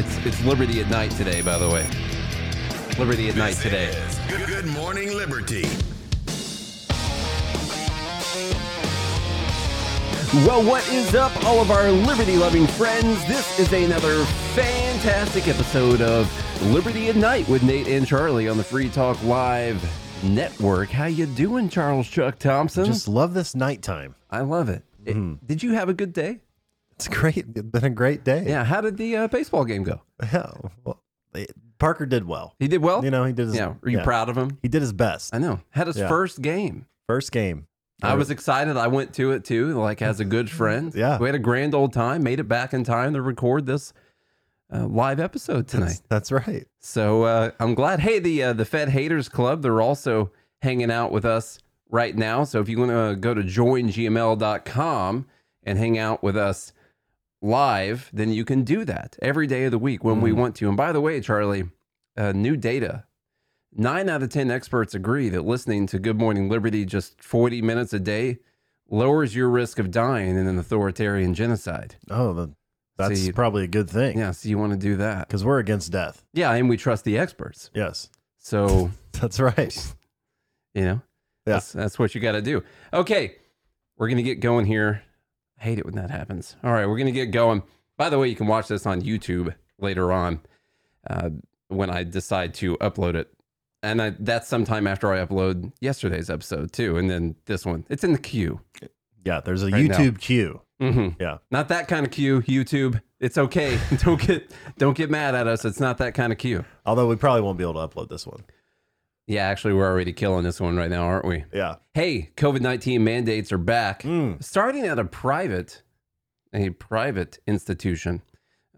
[0.00, 1.86] It's it's Liberty at night today, by the way.
[2.98, 3.88] Liberty at night today.
[3.88, 5.64] Is Good, Good Morning Liberty.
[10.46, 13.22] Well, what is up, all of our liberty loving friends?
[13.28, 14.24] This is another
[14.54, 19.84] fantastic episode of Liberty at Night with Nate and Charlie on the Free Talk Live
[20.24, 20.88] network.
[20.88, 22.86] How you doing, Charles Chuck Thompson?
[22.86, 24.14] Just love this nighttime.
[24.30, 24.82] I love it.
[25.04, 25.44] It- mm-hmm.
[25.44, 26.40] Did you have a good day?
[27.00, 27.38] It's great.
[27.54, 28.44] It's been a great day.
[28.46, 28.64] Yeah.
[28.64, 30.02] How did the uh, baseball game go?
[30.22, 30.50] Yeah.
[30.84, 31.02] Well,
[31.34, 32.54] it- Parker did well.
[32.58, 33.02] He did well.
[33.02, 33.56] You know, he did his.
[33.56, 33.68] yeah.
[33.82, 34.04] Are you yeah.
[34.04, 34.58] proud of him?
[34.60, 35.34] He did his best.
[35.34, 35.60] I know.
[35.70, 36.08] Had his Yeah.
[36.08, 36.84] first game.
[37.06, 37.66] First game.
[38.02, 38.76] I was excited.
[38.76, 40.92] I went to it too, like as a good friend.
[40.94, 41.18] Yeah.
[41.18, 43.94] We had a grand old time, made it back in time to record this
[44.70, 46.00] uh, live episode tonight.
[46.08, 46.66] That's, that's right.
[46.80, 48.00] So uh, I'm glad.
[48.00, 51.58] Hey, the uh, the Fed Haters Club, they're also hanging out with us
[51.88, 52.44] right now.
[52.44, 55.26] So if you want to go to joingml.com
[55.64, 56.72] and hang out with us
[57.42, 60.68] live, then you can do that every day of the week when we want to.
[60.68, 61.64] And by the way, Charlie,
[62.16, 63.04] uh, new data.
[63.72, 67.92] Nine out of 10 experts agree that listening to Good Morning Liberty just 40 minutes
[67.92, 68.38] a day
[68.88, 71.94] lowers your risk of dying in an authoritarian genocide.
[72.10, 72.50] Oh, the,
[72.98, 74.18] that's See- probably a good thing.
[74.18, 75.28] Yeah, so you want to do that.
[75.28, 76.24] Because we're against death.
[76.34, 77.70] Yeah, and we trust the experts.
[77.74, 78.10] Yes.
[78.38, 79.94] So That's right.
[80.74, 81.02] You know,
[81.46, 81.54] Yeah.
[81.54, 82.62] that's, that's what you got to do.
[82.92, 83.36] Okay,
[83.96, 85.02] we're going to get going here.
[85.60, 86.56] I hate it when that happens.
[86.64, 87.62] All right, we're going to get going.
[87.98, 90.40] By the way, you can watch this on YouTube later on
[91.08, 91.30] uh,
[91.68, 93.30] when I decide to upload it.
[93.82, 96.96] And I, that's sometime after I upload yesterday's episode, too.
[96.96, 98.60] And then this one, it's in the queue.
[99.24, 99.40] Yeah.
[99.40, 99.98] There's a Right now.
[99.98, 100.60] YouTube queue.
[100.80, 101.38] hmm Yeah.
[101.50, 103.00] Not that kind of queue, YouTube.
[103.20, 103.78] It's okay.
[103.98, 105.64] don't get don't get mad at us.
[105.66, 106.64] It's not that kind of queue.
[106.86, 108.44] Although we probably won't be able to upload this one.
[109.30, 111.44] Yeah, actually, we're already killing this one right now, aren't we?
[111.52, 111.76] Yeah.
[111.94, 114.42] Hey, COVID 19 mandates are back, Mm.
[114.42, 115.84] starting at a private,
[116.52, 118.22] a private institution,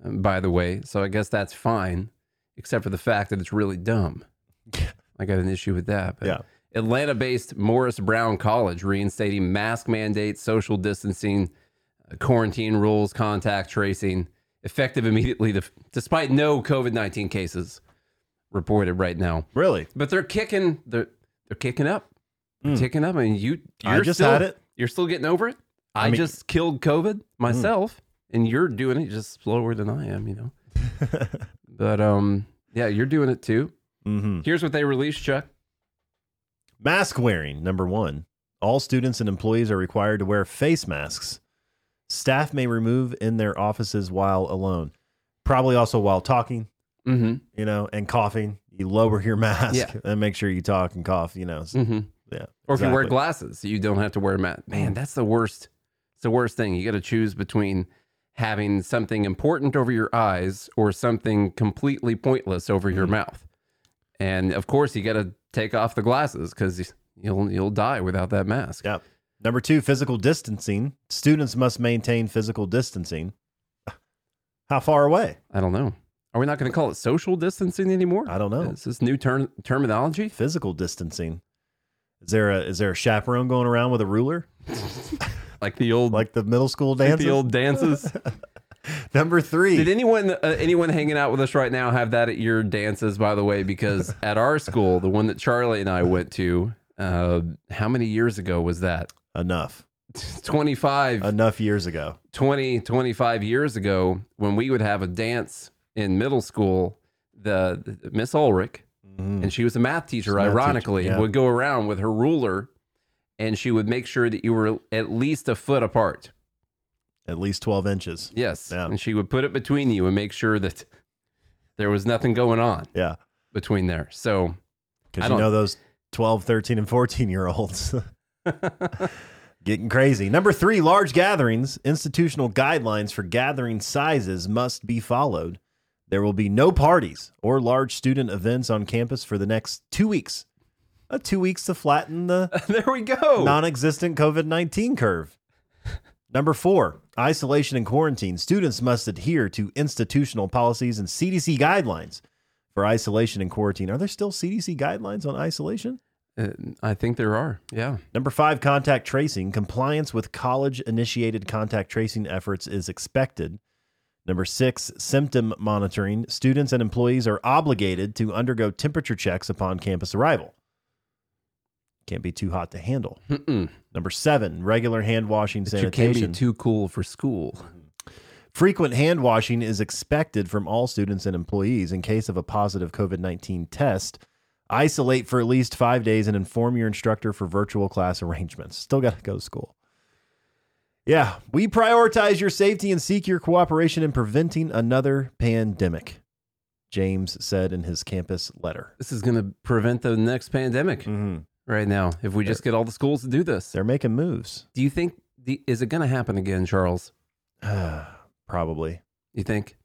[0.05, 0.83] um, by the way.
[0.84, 2.11] So I guess that's fine,
[2.58, 4.27] except for the fact that it's really dumb.
[5.19, 6.17] I got an issue with that.
[6.18, 6.39] But Yeah.
[6.74, 11.51] Atlanta based Morris Brown College reinstating mask mandates, social distancing,
[12.11, 14.29] uh, quarantine rules, contact tracing,
[14.64, 17.80] effective immediately, to, despite no COVID 19 cases
[18.52, 19.46] reported right now.
[19.55, 19.86] Really?
[19.96, 20.80] But they're kicking.
[20.86, 21.08] They're
[21.48, 22.08] they're kicking up.
[22.63, 22.79] They're Mm.
[22.79, 23.17] kicking up.
[23.17, 23.61] I mean, you.
[23.85, 24.58] I You're just still, had it.
[24.77, 25.57] You're still getting over it.
[25.95, 30.07] I, I mean- just killed COVID myself, and you're doing it just slower than I
[30.08, 30.29] am.
[30.29, 30.51] You know.
[31.68, 33.73] but um, yeah, you're doing it too.
[34.05, 35.46] hmm Here's what they released, Chuck.
[36.83, 38.27] Mask wearing, number one.
[38.61, 41.40] All students and employees are required to wear face masks.
[42.08, 44.92] Staff may remove in their offices while alone.
[45.45, 46.69] Probably also while talking,
[47.07, 47.35] Mm-hmm.
[47.58, 48.58] you know, and coughing.
[48.77, 49.92] You lower your mask Yeah.
[50.05, 51.61] and make sure you talk and cough, you know.
[51.61, 52.01] Mm-hmm.
[52.33, 52.46] Yeah.
[52.68, 54.63] Or if you wear glasses, you don't have to wear a mask.
[54.67, 55.68] Man, that's the worst.
[56.17, 56.74] It's the worst thing.
[56.74, 57.86] You got to choose between
[58.35, 63.13] having something important over your eyes or something completely pointless over your Mm-hmm.
[63.13, 63.46] mouth.
[64.19, 68.30] And of course, you got to take off the glasses because you'll you'll die without
[68.30, 68.84] that mask.
[68.86, 68.98] Yeah.
[69.45, 70.95] Number two, physical distancing.
[71.11, 73.33] Students must maintain physical distancing.
[74.70, 75.39] How far away?
[75.52, 75.95] I don't know.
[76.35, 78.25] Are we not going to call it social distancing anymore?
[78.29, 78.63] I don't know.
[78.63, 80.29] Is this new term terminology?
[80.29, 81.43] Physical distancing.
[82.23, 84.47] Is there a is there a chaperone going around with a ruler
[85.61, 88.11] Like the old like the middle school like the old dances.
[89.15, 89.77] Number three.
[89.77, 93.19] Did anyone uh, anyone hanging out with us right now have that at your dances?
[93.19, 96.75] By the way, because at our school, the one that Charlie and I went to,
[96.99, 99.13] uh, how many years ago was that?
[99.37, 99.87] Enough.
[100.43, 102.17] 25, Enough years ago.
[102.33, 106.98] 20, 25 years ago, when we would have a dance in middle school,
[107.39, 109.42] the, the Miss Ulrich, Mhm.
[109.42, 111.19] and she was a math teacher, She's math teacher, ironically, yeah.
[111.19, 112.70] would go around with her ruler,
[113.39, 116.33] and she would make sure that you were at least a foot apart.
[117.27, 118.33] At least twelve inches.
[118.35, 118.86] Yes, Yeah.
[118.86, 120.85] and she would put it between you and make sure that
[121.79, 122.86] there was nothing going on.
[122.95, 123.17] Yeah.
[123.52, 124.08] between there.
[124.11, 124.55] So I
[125.13, 125.77] Because you know those
[126.13, 127.95] 12, 13, and 14 year olds
[129.64, 130.29] getting crazy.
[130.31, 131.79] Number three, large gatherings.
[131.85, 135.58] Institutional guidelines for gathering sizes must be followed.
[136.12, 140.06] There will be no parties or large student events on campus for the next two
[140.06, 140.44] weeks.
[141.09, 143.43] Uh, two weeks to flatten the there we go.
[143.44, 145.38] non existent COVID 19 curve.
[146.31, 148.37] Number four, isolation and quarantine.
[148.37, 152.20] Students must adhere to institutional policies and CDC guidelines
[152.75, 153.88] for isolation and quarantine.
[153.88, 155.99] Are there still CDC guidelines on isolation?
[156.37, 156.49] Uh,
[156.82, 157.62] I think there are.
[157.73, 157.97] Yeah.
[158.12, 159.50] Number five, contact tracing.
[159.50, 163.59] Compliance with college initiated contact tracing efforts is expected.
[164.26, 166.26] Number six, symptom monitoring.
[166.28, 170.54] Students and employees are obligated to undergo temperature checks upon campus arrival.
[172.06, 173.19] Can't be too hot to handle.
[173.28, 173.69] Mm-mm.
[173.94, 177.52] Number seven, regular hand washing But you can't be too cool for school.
[177.56, 177.78] Mm-hmm.
[178.52, 181.90] Frequent hand washing is expected from all students and employees.
[181.90, 184.18] In case of a positive COVID 19 test,
[184.68, 188.76] isolate for at least five days and inform your instructor for virtual class arrangements.
[188.76, 189.75] Still got to go to school.
[191.06, 196.20] Yeah, we prioritize your safety and seek your cooperation in preventing another pandemic,
[196.90, 198.94] James said in his campus letter.
[198.99, 201.38] This is going to prevent the next pandemic Mm-hmm.
[201.66, 203.72] right now if we just get all the schools to do this.
[203.72, 204.66] They're making moves.
[204.75, 207.12] Do you think the is it going to happen again, Charles?
[208.49, 209.00] Probably.
[209.34, 209.76] You think?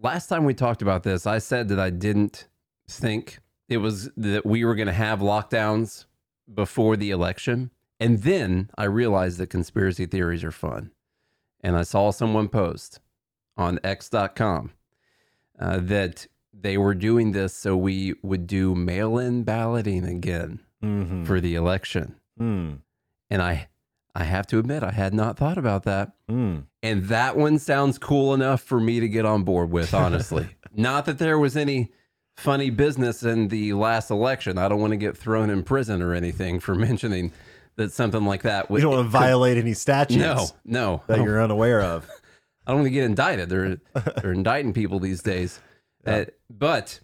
[0.00, 2.48] Last time we talked about this, I said that I didn't
[2.88, 3.38] think
[3.68, 6.06] it was that we were going to have lockdowns
[6.52, 7.70] before the election.
[8.00, 10.90] And then I realized that conspiracy theories are fun.
[11.60, 13.00] And I saw someone post
[13.56, 14.72] on x.com
[15.60, 21.22] uh, that they were doing this so we would do mail in balloting again Mm-hmm.
[21.22, 22.16] for the election.
[22.40, 22.78] Mm.
[23.30, 23.68] And I
[24.16, 26.10] I have to admit I had not thought about that.
[26.28, 26.64] Mm.
[26.82, 30.48] And that one sounds cool enough for me to get on board with, honestly.
[30.74, 31.92] Not that there was any
[32.34, 34.58] funny business in the last election.
[34.58, 37.30] I don't want to get thrown in prison or anything for mentioning
[37.76, 38.80] that something like that would.
[38.80, 41.02] don't want to violate any statutes No, no.
[41.06, 42.08] That you're unaware of.
[42.66, 43.48] I don't want to get indicted.
[43.48, 43.76] They're,
[44.22, 45.60] they're indicting people these days.
[46.06, 47.00] Uh, but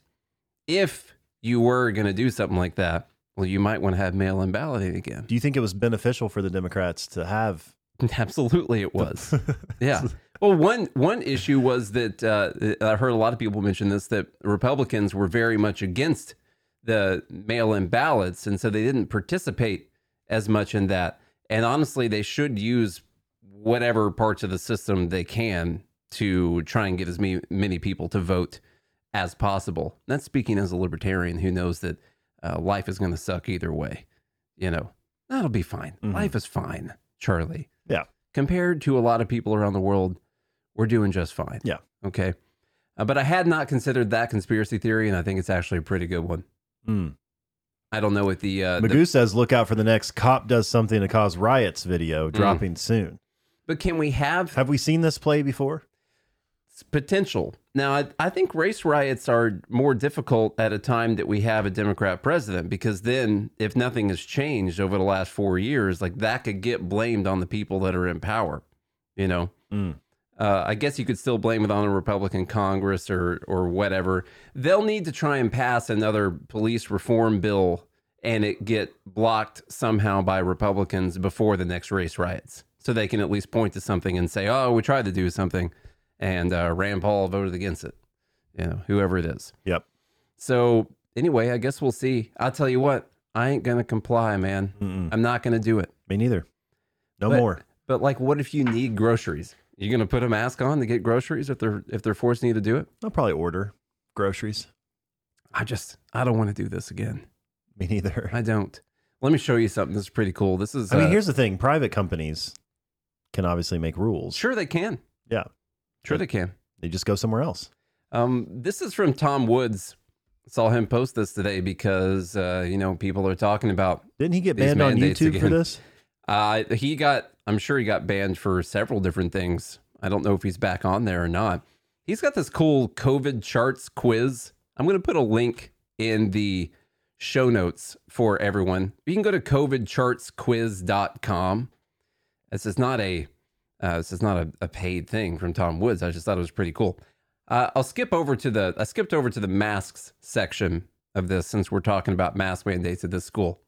[0.66, 4.14] if you were going to do something like that, well, you might want to have
[4.14, 5.24] mail in balloting again.
[5.26, 7.74] Do you think it was beneficial for the Democrats to have?
[8.18, 9.34] Absolutely, it was.
[9.80, 10.02] yeah.
[10.40, 12.52] Well, one one issue was that uh,
[12.84, 16.34] I heard a lot of people mention this that Republicans were very much against
[16.84, 19.88] the mail-in ballots, and so they didn't participate
[20.28, 21.20] as much in that.
[21.50, 23.02] And honestly, they should use
[23.42, 25.82] whatever parts of the system they can
[26.12, 28.60] to try and get as many, many people to vote
[29.14, 29.96] as possible.
[30.06, 31.98] That's speaking as a libertarian who knows that
[32.42, 34.06] uh, life is going to suck either way.
[34.56, 34.90] You know,
[35.28, 35.96] that'll be fine.
[36.02, 36.14] Mhm.
[36.14, 38.04] Life is fine, Charlie Yeah.
[38.34, 40.18] compared to a lot of people around the world,
[40.74, 41.60] we're doing just fine.
[41.64, 41.78] Yeah.
[42.04, 42.34] Okay.
[42.96, 45.82] Uh, but I had not considered that conspiracy theory, and I think it's actually a
[45.82, 46.44] pretty good one.
[46.86, 47.16] Mm.
[47.90, 50.46] I don't know what the, uh, the Magoo says, "Look out for the next cop
[50.46, 53.18] does something to cause riots" video dropping soon.
[53.66, 55.84] but can we have Have we seen this play before?
[56.92, 57.54] potential?
[57.74, 61.66] Now, I, I think race riots are more difficult at a time that we have
[61.66, 66.18] a Democrat president because then, if nothing has changed over the last four years, like
[66.18, 68.62] that could get blamed on the people that are in power.
[69.16, 69.96] You know, Mm.
[70.38, 74.24] Uh, I guess you could still blame it on a Republican Congress or or whatever.
[74.54, 77.84] They'll need to try and pass another police reform bill
[78.22, 83.20] and it get blocked somehow by Republicans before the next race riots, so they can
[83.20, 85.72] at least point to something and say, "Oh, we tried to do something,"
[86.18, 87.94] and uh, Rand Paul voted against it.
[88.58, 89.52] You know, whoever it is.
[89.64, 89.84] Yep.
[90.36, 92.32] So anyway, I guess we'll see.
[92.38, 94.72] I'll tell you what, I ain't gonna comply, man.
[94.80, 95.08] Mm-mm.
[95.12, 95.90] I'm not gonna do it.
[96.08, 96.44] Me neither.
[97.20, 97.60] No But- more.
[97.86, 99.54] But like, what if you need groceries?
[99.78, 102.54] You gonna put a mask on to get groceries if they're if they're forcing you
[102.54, 102.88] to do it?
[103.02, 103.74] I'll probably order
[104.16, 104.66] groceries.
[105.54, 107.26] I just I don't want to do this again.
[107.78, 108.28] Me neither.
[108.32, 108.78] I don't.
[109.22, 110.56] Let me show you something that's pretty cool.
[110.56, 110.92] This is.
[110.92, 112.54] I mean, uh, here's the thing: private companies
[113.32, 114.34] can obviously make rules.
[114.34, 114.98] sure they can.
[115.30, 115.44] Yeah.
[116.04, 116.52] Sure they can.
[116.80, 117.70] They just go somewhere else.
[118.10, 119.96] Um, this is from Tom Woods.
[120.48, 124.04] Saw him post this today because uh, you know people are talking about.
[124.18, 125.80] Didn't he get banned on YouTube for this?
[126.26, 127.30] Uh, he got.
[127.48, 129.78] I'm sure he got banned for several different things.
[130.02, 131.64] I don't know if he's back on there or not.
[132.06, 134.52] He's got this cool COVID charts quiz.
[134.76, 136.70] I'm going to put a link in the
[137.16, 138.92] show notes for everyone.
[139.06, 141.70] You can go to covidchartsquiz.com.
[142.50, 143.26] This is not a
[143.80, 146.02] uh, this is not a, a paid thing from Tom Woods.
[146.02, 147.00] I just thought it was pretty cool.
[147.48, 151.46] Uh, I'll skip over to the I skipped over to the masks section of this
[151.46, 153.62] since we're talking about mask mandates at this school.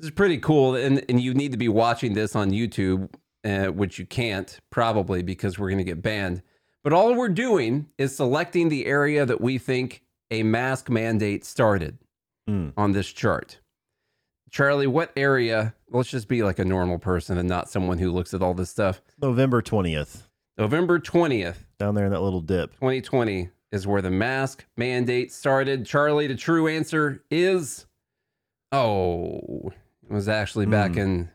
[0.00, 3.10] This is pretty cool, and and you need to be watching this on YouTube,
[3.44, 6.40] uh, which you can't probably because we're going to get banned.
[6.82, 11.98] But all we're doing is selecting the area that we think a mask mandate started
[12.48, 12.72] Mm.
[12.78, 13.60] on this chart.
[14.50, 15.74] Charlie, what area?
[15.90, 18.70] Let's just be like a normal person and not someone who looks at all this
[18.70, 19.02] stuff.
[19.20, 22.72] November twentieth, November 20th, down there in that little dip.
[22.76, 25.84] 2020 is where the mask mandate started.
[25.84, 27.84] Charlie, the true answer is
[28.72, 29.70] oh,
[30.10, 30.98] it was actually back Hmm.
[30.98, 31.28] in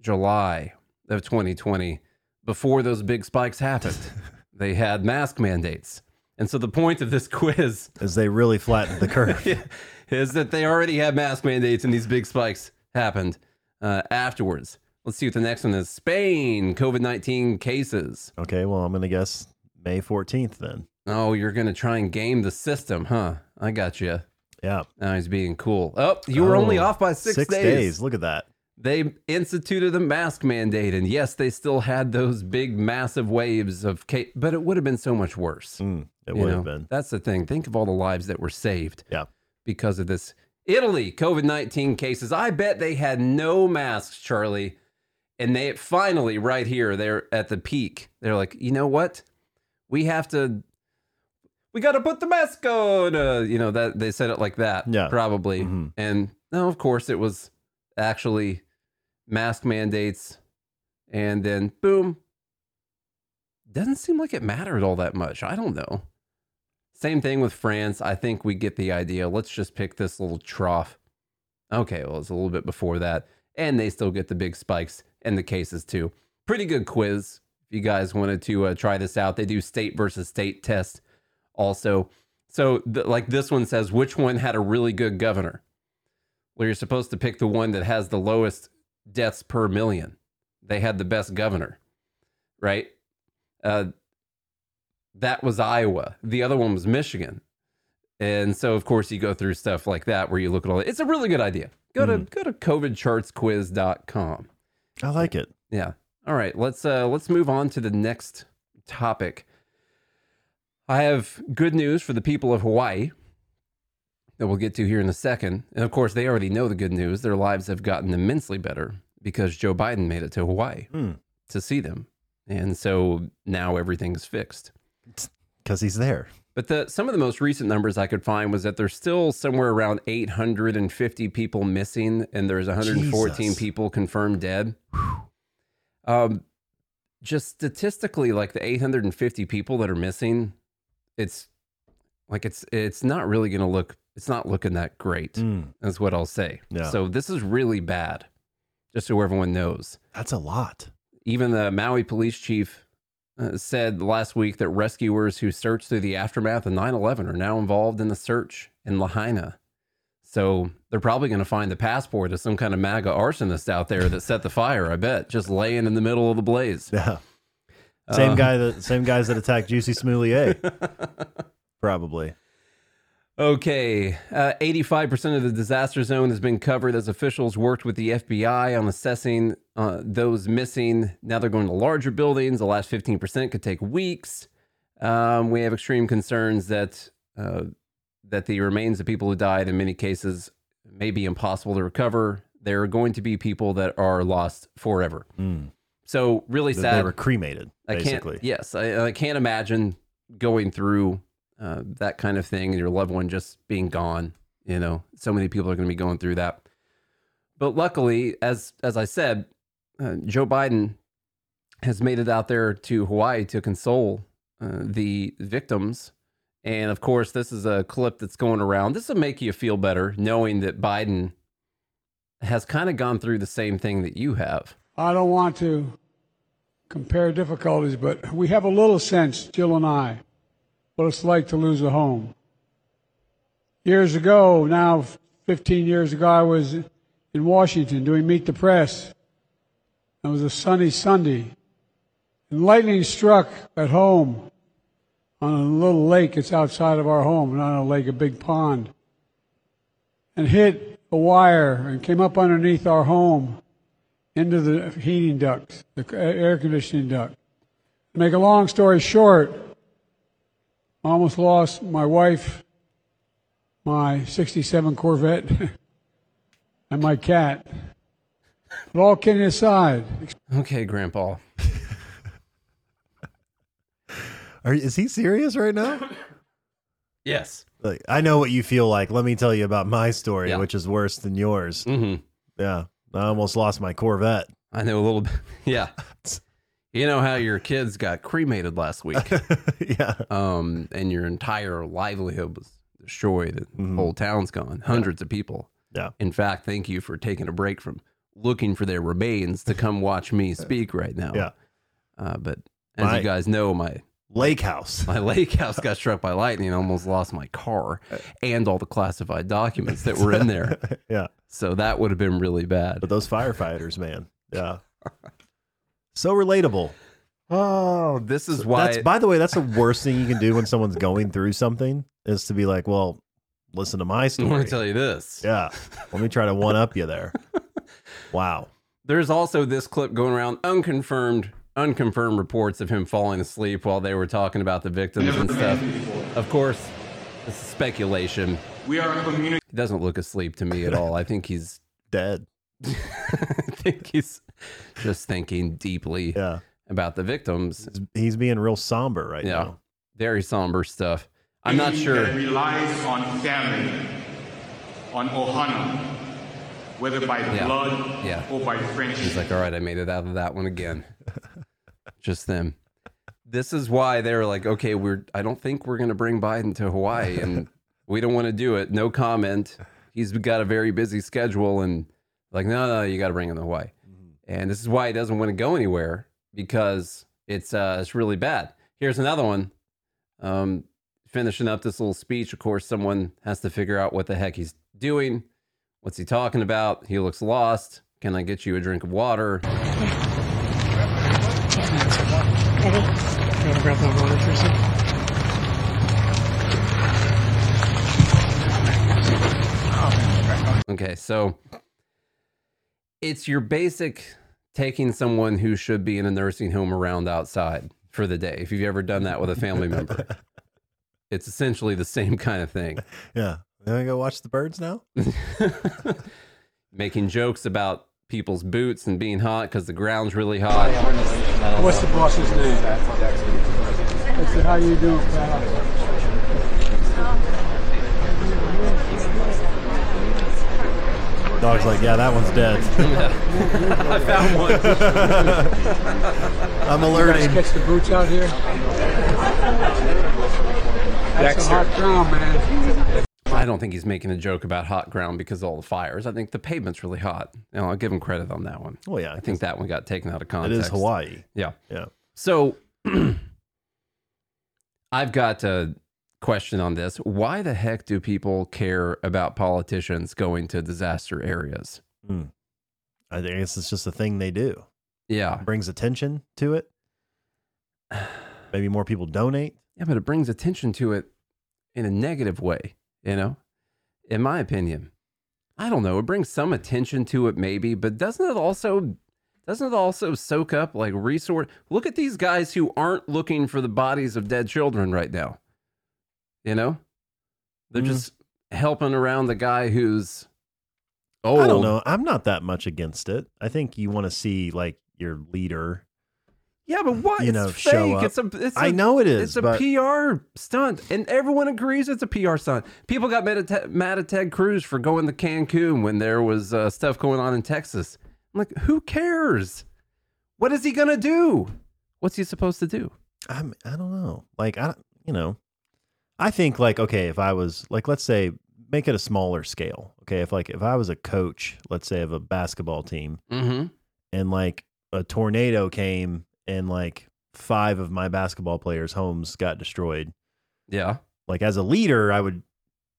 [0.00, 0.72] July
[1.08, 2.00] of 2020
[2.44, 3.98] before those big spikes happened.
[4.52, 6.02] they had mask mandates.
[6.38, 9.46] And so the point of this quiz is they really flattened the curve.
[10.10, 13.38] is that they already had mask mandates and these big spikes happened
[13.80, 14.78] uh, afterwards.
[15.04, 15.88] Let's see what the next one is.
[15.90, 18.32] Spain, COVID 19 cases.
[18.38, 19.46] okay, well, I'm gonna guess
[19.84, 20.86] May fourteenth then.
[21.06, 23.34] Oh, you're going to try and game the system, huh?
[23.58, 24.20] I got you.
[24.62, 25.92] Yeah, Now he's being cool.
[25.96, 28.00] Oh, you were only Oh, off by six, days.
[28.00, 28.44] Look at that.
[28.78, 34.06] they instituted the mask mandate, and yes, they still had those big, massive waves of
[34.06, 35.78] case, but it would have been so much worse.
[35.80, 36.86] Mm, it would have been.
[36.90, 37.44] That's the thing.
[37.46, 39.24] Think of all the lives that were saved Yeah.
[39.64, 40.34] because of this.
[40.64, 42.30] Italy, COVID 19 cases.
[42.32, 44.76] I bet they had no masks, Charlie.
[45.38, 48.10] And they finally, right here, they're at the peak.
[48.20, 49.22] They're like, you know what?
[49.88, 50.62] We have to,
[51.72, 53.14] we got to put the mask on.
[53.14, 55.08] Uh, you know, that they said it like that, Yeah.
[55.08, 55.62] probably.
[55.62, 55.92] Mhm.
[55.96, 57.50] And no, of course, it was
[57.96, 58.62] actually
[59.26, 60.38] mask mandates.
[61.12, 62.16] And then boom.
[63.70, 65.42] Doesn't seem like it mattered all that much.
[65.42, 66.02] I don't know.
[66.94, 68.00] Same thing with France.
[68.00, 69.28] I think we get the idea.
[69.28, 70.98] Let's just pick this little trough.
[71.72, 73.26] Okay, well, it's a little bit before that.
[73.56, 76.12] And they still get the big spikes and the cases too.
[76.46, 77.40] Pretty good quiz.
[77.70, 81.00] If you guys wanted to uh, try this out, they do state versus state test
[81.54, 82.08] also.
[82.48, 85.62] So, th- like this one says, which one had a really good governor?
[86.56, 88.68] Well, you're supposed to pick the one that has the lowest
[89.10, 90.16] deaths per million.
[90.62, 91.78] They had the best governor,
[92.60, 92.88] right?
[93.64, 93.86] Uh,
[95.14, 96.16] that was Iowa.
[96.22, 97.40] The other one was Michigan.
[98.20, 100.78] And so, of course, you go through stuff like that where you look at all.
[100.78, 100.88] that.
[100.88, 101.70] It's a really good idea.
[101.94, 104.48] Go to go to covidchartsquiz.com.
[105.02, 105.52] I like it.
[105.70, 105.92] Yeah.
[106.26, 106.56] All right.
[106.56, 108.44] Let's uh let's move on to the next
[108.86, 109.46] topic.
[110.92, 113.12] I have good news for the people of Hawaii
[114.36, 115.62] that we'll get to here in a second.
[115.74, 117.22] And of course, they already know the good news.
[117.22, 121.12] Their lives have gotten immensely better because Joe Biden made it to Hawaii Hmm.
[121.48, 122.08] to see them.
[122.46, 124.72] And so now everything's fixed.
[125.62, 126.28] Because he's there.
[126.54, 129.32] But the some of the most recent numbers I could find was that there's still
[129.32, 133.58] somewhere around 850 people missing, and there's 114 Jesus.
[133.58, 134.74] people confirmed dead.
[136.06, 136.42] Um,
[137.22, 140.52] just statistically, like the 850 people that are missing,
[141.16, 141.48] it's
[142.28, 143.96] like it's it's not really going to look.
[144.16, 145.34] It's not looking that great.
[145.34, 146.60] Mm, That's what I'll say.
[146.70, 146.90] Yeah.
[146.90, 148.26] So this is really bad,
[148.94, 150.88] just so everyone knows that's a lot.
[151.24, 152.86] even the Maui police chief
[153.38, 157.32] uh, said last week that rescuers who searched through the aftermath of 9 11 are
[157.32, 159.58] now involved in the search in Lahaina.
[160.22, 163.88] So they're probably going to find the passport of some kind of MAGA arsonist out
[163.88, 166.90] there that set the fire, I bet, just laying in the middle of the blaze.
[166.92, 167.18] Yeah.
[168.10, 170.60] Same Uh, guy that same guys that attacked Jussie Smollett.
[171.80, 172.34] Probably.
[173.38, 178.10] Okay, uh, 85% of the disaster zone has been covered as officials worked with the
[178.10, 181.12] FBI on assessing uh, those missing.
[181.22, 182.58] Now they're going to larger buildings.
[182.58, 184.48] The last 15% could take weeks.
[185.00, 187.62] Um, we have extreme concerns that uh,
[188.28, 190.52] that the remains of people who died in many cases
[190.84, 192.44] may be impossible to recover.
[192.60, 195.26] There are going to be people that are lost forever.
[195.38, 195.72] Mm.
[196.12, 196.98] So really sad.
[196.98, 198.32] They were cremated, I basically.
[198.32, 198.44] can't.
[198.44, 199.96] Yes, I, I can't imagine
[200.36, 201.22] going through
[201.58, 204.34] uh, that kind of thing and your loved one just being gone.
[204.66, 206.68] You know, so many people are going to be going through that.
[207.56, 209.46] But luckily, as as I said,
[209.98, 210.96] uh, Joe Biden
[211.82, 214.20] has made it out there to Hawaii to console
[214.60, 216.12] uh, the victims.
[216.62, 218.92] And of course, this is a clip that's going around.
[218.92, 221.32] This will make you feel better knowing that Biden
[222.42, 224.76] has kind of gone through the same thing that you have.
[224.94, 225.98] I don't want to
[226.92, 230.18] compare difficulties, but we have a little sense, Jill and I,
[230.94, 232.34] what it's like to lose a home.
[233.82, 235.06] Years ago, now
[235.46, 239.14] 15 years ago, I was in Washington doing Meet the Press.
[240.22, 241.56] It was a sunny Sunday.
[242.50, 244.50] And lightning struck at home
[245.40, 248.90] on a little lake that's outside of our home, not a lake, a big pond,
[250.36, 253.62] and hit a wire and came up underneath our home
[254.34, 257.34] into the heating ducts, the air conditioning duct.
[258.14, 259.52] To make a long story short,
[261.04, 262.62] I almost lost my wife,
[263.84, 265.44] my 67 Corvette,
[266.90, 267.66] and my cat.
[268.92, 270.04] But all kidding aside,
[270.56, 271.36] Okay, Grandpa.
[274.64, 276.08] Are, is he serious right now?
[277.24, 277.64] Yes.
[277.80, 279.08] Like, I know what you feel like.
[279.12, 280.56] Let me tell you about my story, Yeah.
[280.56, 281.84] which is worse than yours.
[281.84, 282.16] hmm
[282.58, 282.86] Yeah.
[283.14, 284.46] I almost lost my Corvette.
[284.72, 285.32] I know a little bit.
[285.64, 285.88] Yeah.
[286.94, 289.16] You know how your kids got cremated last week,
[289.98, 290.14] yeah.
[290.28, 292.68] um, and your entire livelihood was
[293.00, 293.66] destroyed.
[293.78, 294.82] The whole town's gone.
[294.84, 295.70] Hundreds of people.
[295.94, 296.00] Mm-hmm.
[296.04, 296.10] Yeah.
[296.20, 298.02] In fact, thank you for taking a break from
[298.34, 301.32] looking for their remains to come watch me speak right now.
[301.34, 301.50] Yeah.
[302.18, 302.58] Uh, but
[302.98, 304.02] as My- you guys know, my
[304.34, 305.06] Lake house.
[305.06, 306.66] my lake house got struck by lightning.
[306.68, 308.02] and almost lost my car
[308.42, 310.78] and all the classified documents that were in there.
[311.08, 311.28] yeah.
[311.52, 313.00] So that would have been really bad.
[313.00, 314.26] But those firefighters, man.
[314.52, 314.78] Yeah.
[316.16, 316.90] So relatable.
[317.50, 318.86] Oh, this is why.
[318.86, 321.52] That's by the way, that's the worst thing you can do when someone's going through
[321.52, 323.18] something is to be like, well,
[323.74, 324.48] listen to my I story.
[324.48, 325.42] want to tell you this.
[325.44, 325.68] Yeah.
[326.12, 327.32] Let me try to one up you there.
[328.32, 328.68] Wow.
[329.04, 334.14] There's also this clip going around unconfirmed unconfirmed reports of him falling asleep while they
[334.14, 336.36] were talking about the victims and stuff.
[336.36, 336.90] Of course,
[337.46, 338.58] this is speculation.
[338.86, 339.60] We are communicating.
[339.70, 341.14] He doesn't look asleep to me at all.
[341.14, 342.46] I think he's Dead.
[342.84, 342.90] I
[343.70, 344.42] think he's
[345.02, 346.58] just thinking deeply Yeah.
[346.90, 347.84] about the victims.
[347.84, 349.50] He's- He's being real somber right Yeah.
[349.52, 349.78] now.
[350.16, 351.28] Very somber stuff.
[351.64, 352.22] I'm not sure.
[352.26, 354.06] That relies on family,
[355.14, 355.96] on ohana,
[356.98, 357.66] whether by Yeah.
[357.66, 358.44] blood Yeah.
[358.50, 359.20] or by friendship.
[359.20, 361.04] He's like, all right, I made it out of that one again.
[362.20, 362.74] Just them.
[363.46, 365.24] This is why they're like, okay, we're.
[365.34, 367.68] I don't think we're going to bring Biden to Hawaii, and
[368.12, 368.90] we don't want to do it.
[368.90, 369.78] No comment.
[370.12, 372.04] He's got a very busy schedule, and
[372.52, 373.88] like, no, no, you got to bring him to Hawaii.
[374.46, 378.36] And this is why he doesn't want to go anywhere because it's uh, it's really
[378.36, 378.74] bad.
[379.00, 379.70] Here's another one.
[380.40, 380.84] Um,
[381.26, 384.56] finishing up this little speech, of course, someone has to figure out what the heck
[384.56, 385.44] he's doing.
[386.02, 387.06] What's he talking about?
[387.06, 388.02] He looks lost.
[388.20, 389.62] Can I get you a drink of water?
[392.84, 394.92] Eddie, you want to grab that water for a second?
[400.92, 401.56] Okay, so
[403.22, 404.34] it's your basic
[404.74, 408.56] taking someone who should be in a nursing home around outside for the day.
[408.58, 410.26] If you've ever done that with a family member,
[411.30, 412.98] it's essentially the same kind of thing.
[413.34, 413.58] Yeah.
[413.86, 415.02] You want to go watch the birds now?
[416.92, 420.90] Making jokes about people's boots and being hot because the ground's really hot.
[421.82, 422.84] What's the boss's name?
[422.84, 426.01] I said, how you doing, pal?
[431.62, 432.80] Dog's like, yeah, that one's dead.
[434.10, 434.72] I found one.
[436.88, 437.48] I'm You guys alerting.
[437.50, 438.48] catch the boots out here?
[441.38, 443.24] That's a hot ground, man.
[443.46, 446.26] I don't think he's making a joke about hot ground because of all the fires.
[446.26, 447.50] I think the pavement's really hot.
[447.72, 448.98] You know, I'll give him credit on that one.
[449.06, 449.32] Oh, yeah.
[449.32, 450.86] I think that one got taken out of context.
[450.86, 451.44] is Hawaii.
[451.54, 451.72] Yeah.
[451.88, 452.06] Yeah.
[452.34, 452.76] So
[455.12, 455.94] I've got a
[456.42, 457.16] question on this.
[457.18, 462.02] Why the heck do people care about politicians going to disaster areas?
[462.26, 462.44] Hmm.
[463.30, 464.84] I guess it's just a thing they do.
[465.28, 465.62] Yeah.
[465.64, 466.90] brings attention to it.
[468.72, 469.76] Maybe more people donate.
[469.96, 471.26] Yeah, but it brings attention to it
[471.94, 473.56] in a negative way, you know?
[474.28, 475.10] In my opinion.
[475.78, 476.18] I don't know.
[476.18, 479.16] It brings some attention to it maybe, but doesn't it also
[479.66, 483.80] doesn't it also soak up like resource look at these guys who aren't looking for
[483.80, 485.58] the bodies of dead children right now.
[486.64, 486.96] You know?
[487.90, 488.06] They're Mhm.
[488.06, 488.32] just
[488.70, 490.48] helping around the guy who's
[491.44, 491.60] old.
[491.60, 492.02] I don't know.
[492.06, 493.46] I'm not that much against it.
[493.60, 496.04] I think you want to see like your leader.
[496.86, 497.40] Yeah, but what?
[497.42, 498.22] You it's know, fake.
[498.22, 501.68] It's a it's I a- know it is, It's a but PR stunt, and everyone
[501.68, 502.84] agrees it's a PR stunt.
[503.06, 506.42] People got mad at, Te- mad at Ted Cruz for going to Cancun when there
[506.42, 508.18] was uh, stuff going on in Texas.
[508.52, 509.84] I'm like, who cares?
[510.58, 511.68] What is he gonna do?
[512.20, 513.10] What's he supposed to do?
[513.48, 514.44] I'm, I don't know.
[514.58, 515.56] Like I, don't- you know,
[516.42, 518.50] I think like okay, if I was like, let's say,
[518.90, 520.14] make it a smaller scale.
[520.22, 523.86] Okay, if like if I was a coach, let's say of a basketball team, Mm-hmm.
[524.32, 530.32] and like a tornado came and like five of my basketball players' homes got destroyed.
[530.88, 531.16] Yeah.
[531.48, 532.62] Like as a leader, I would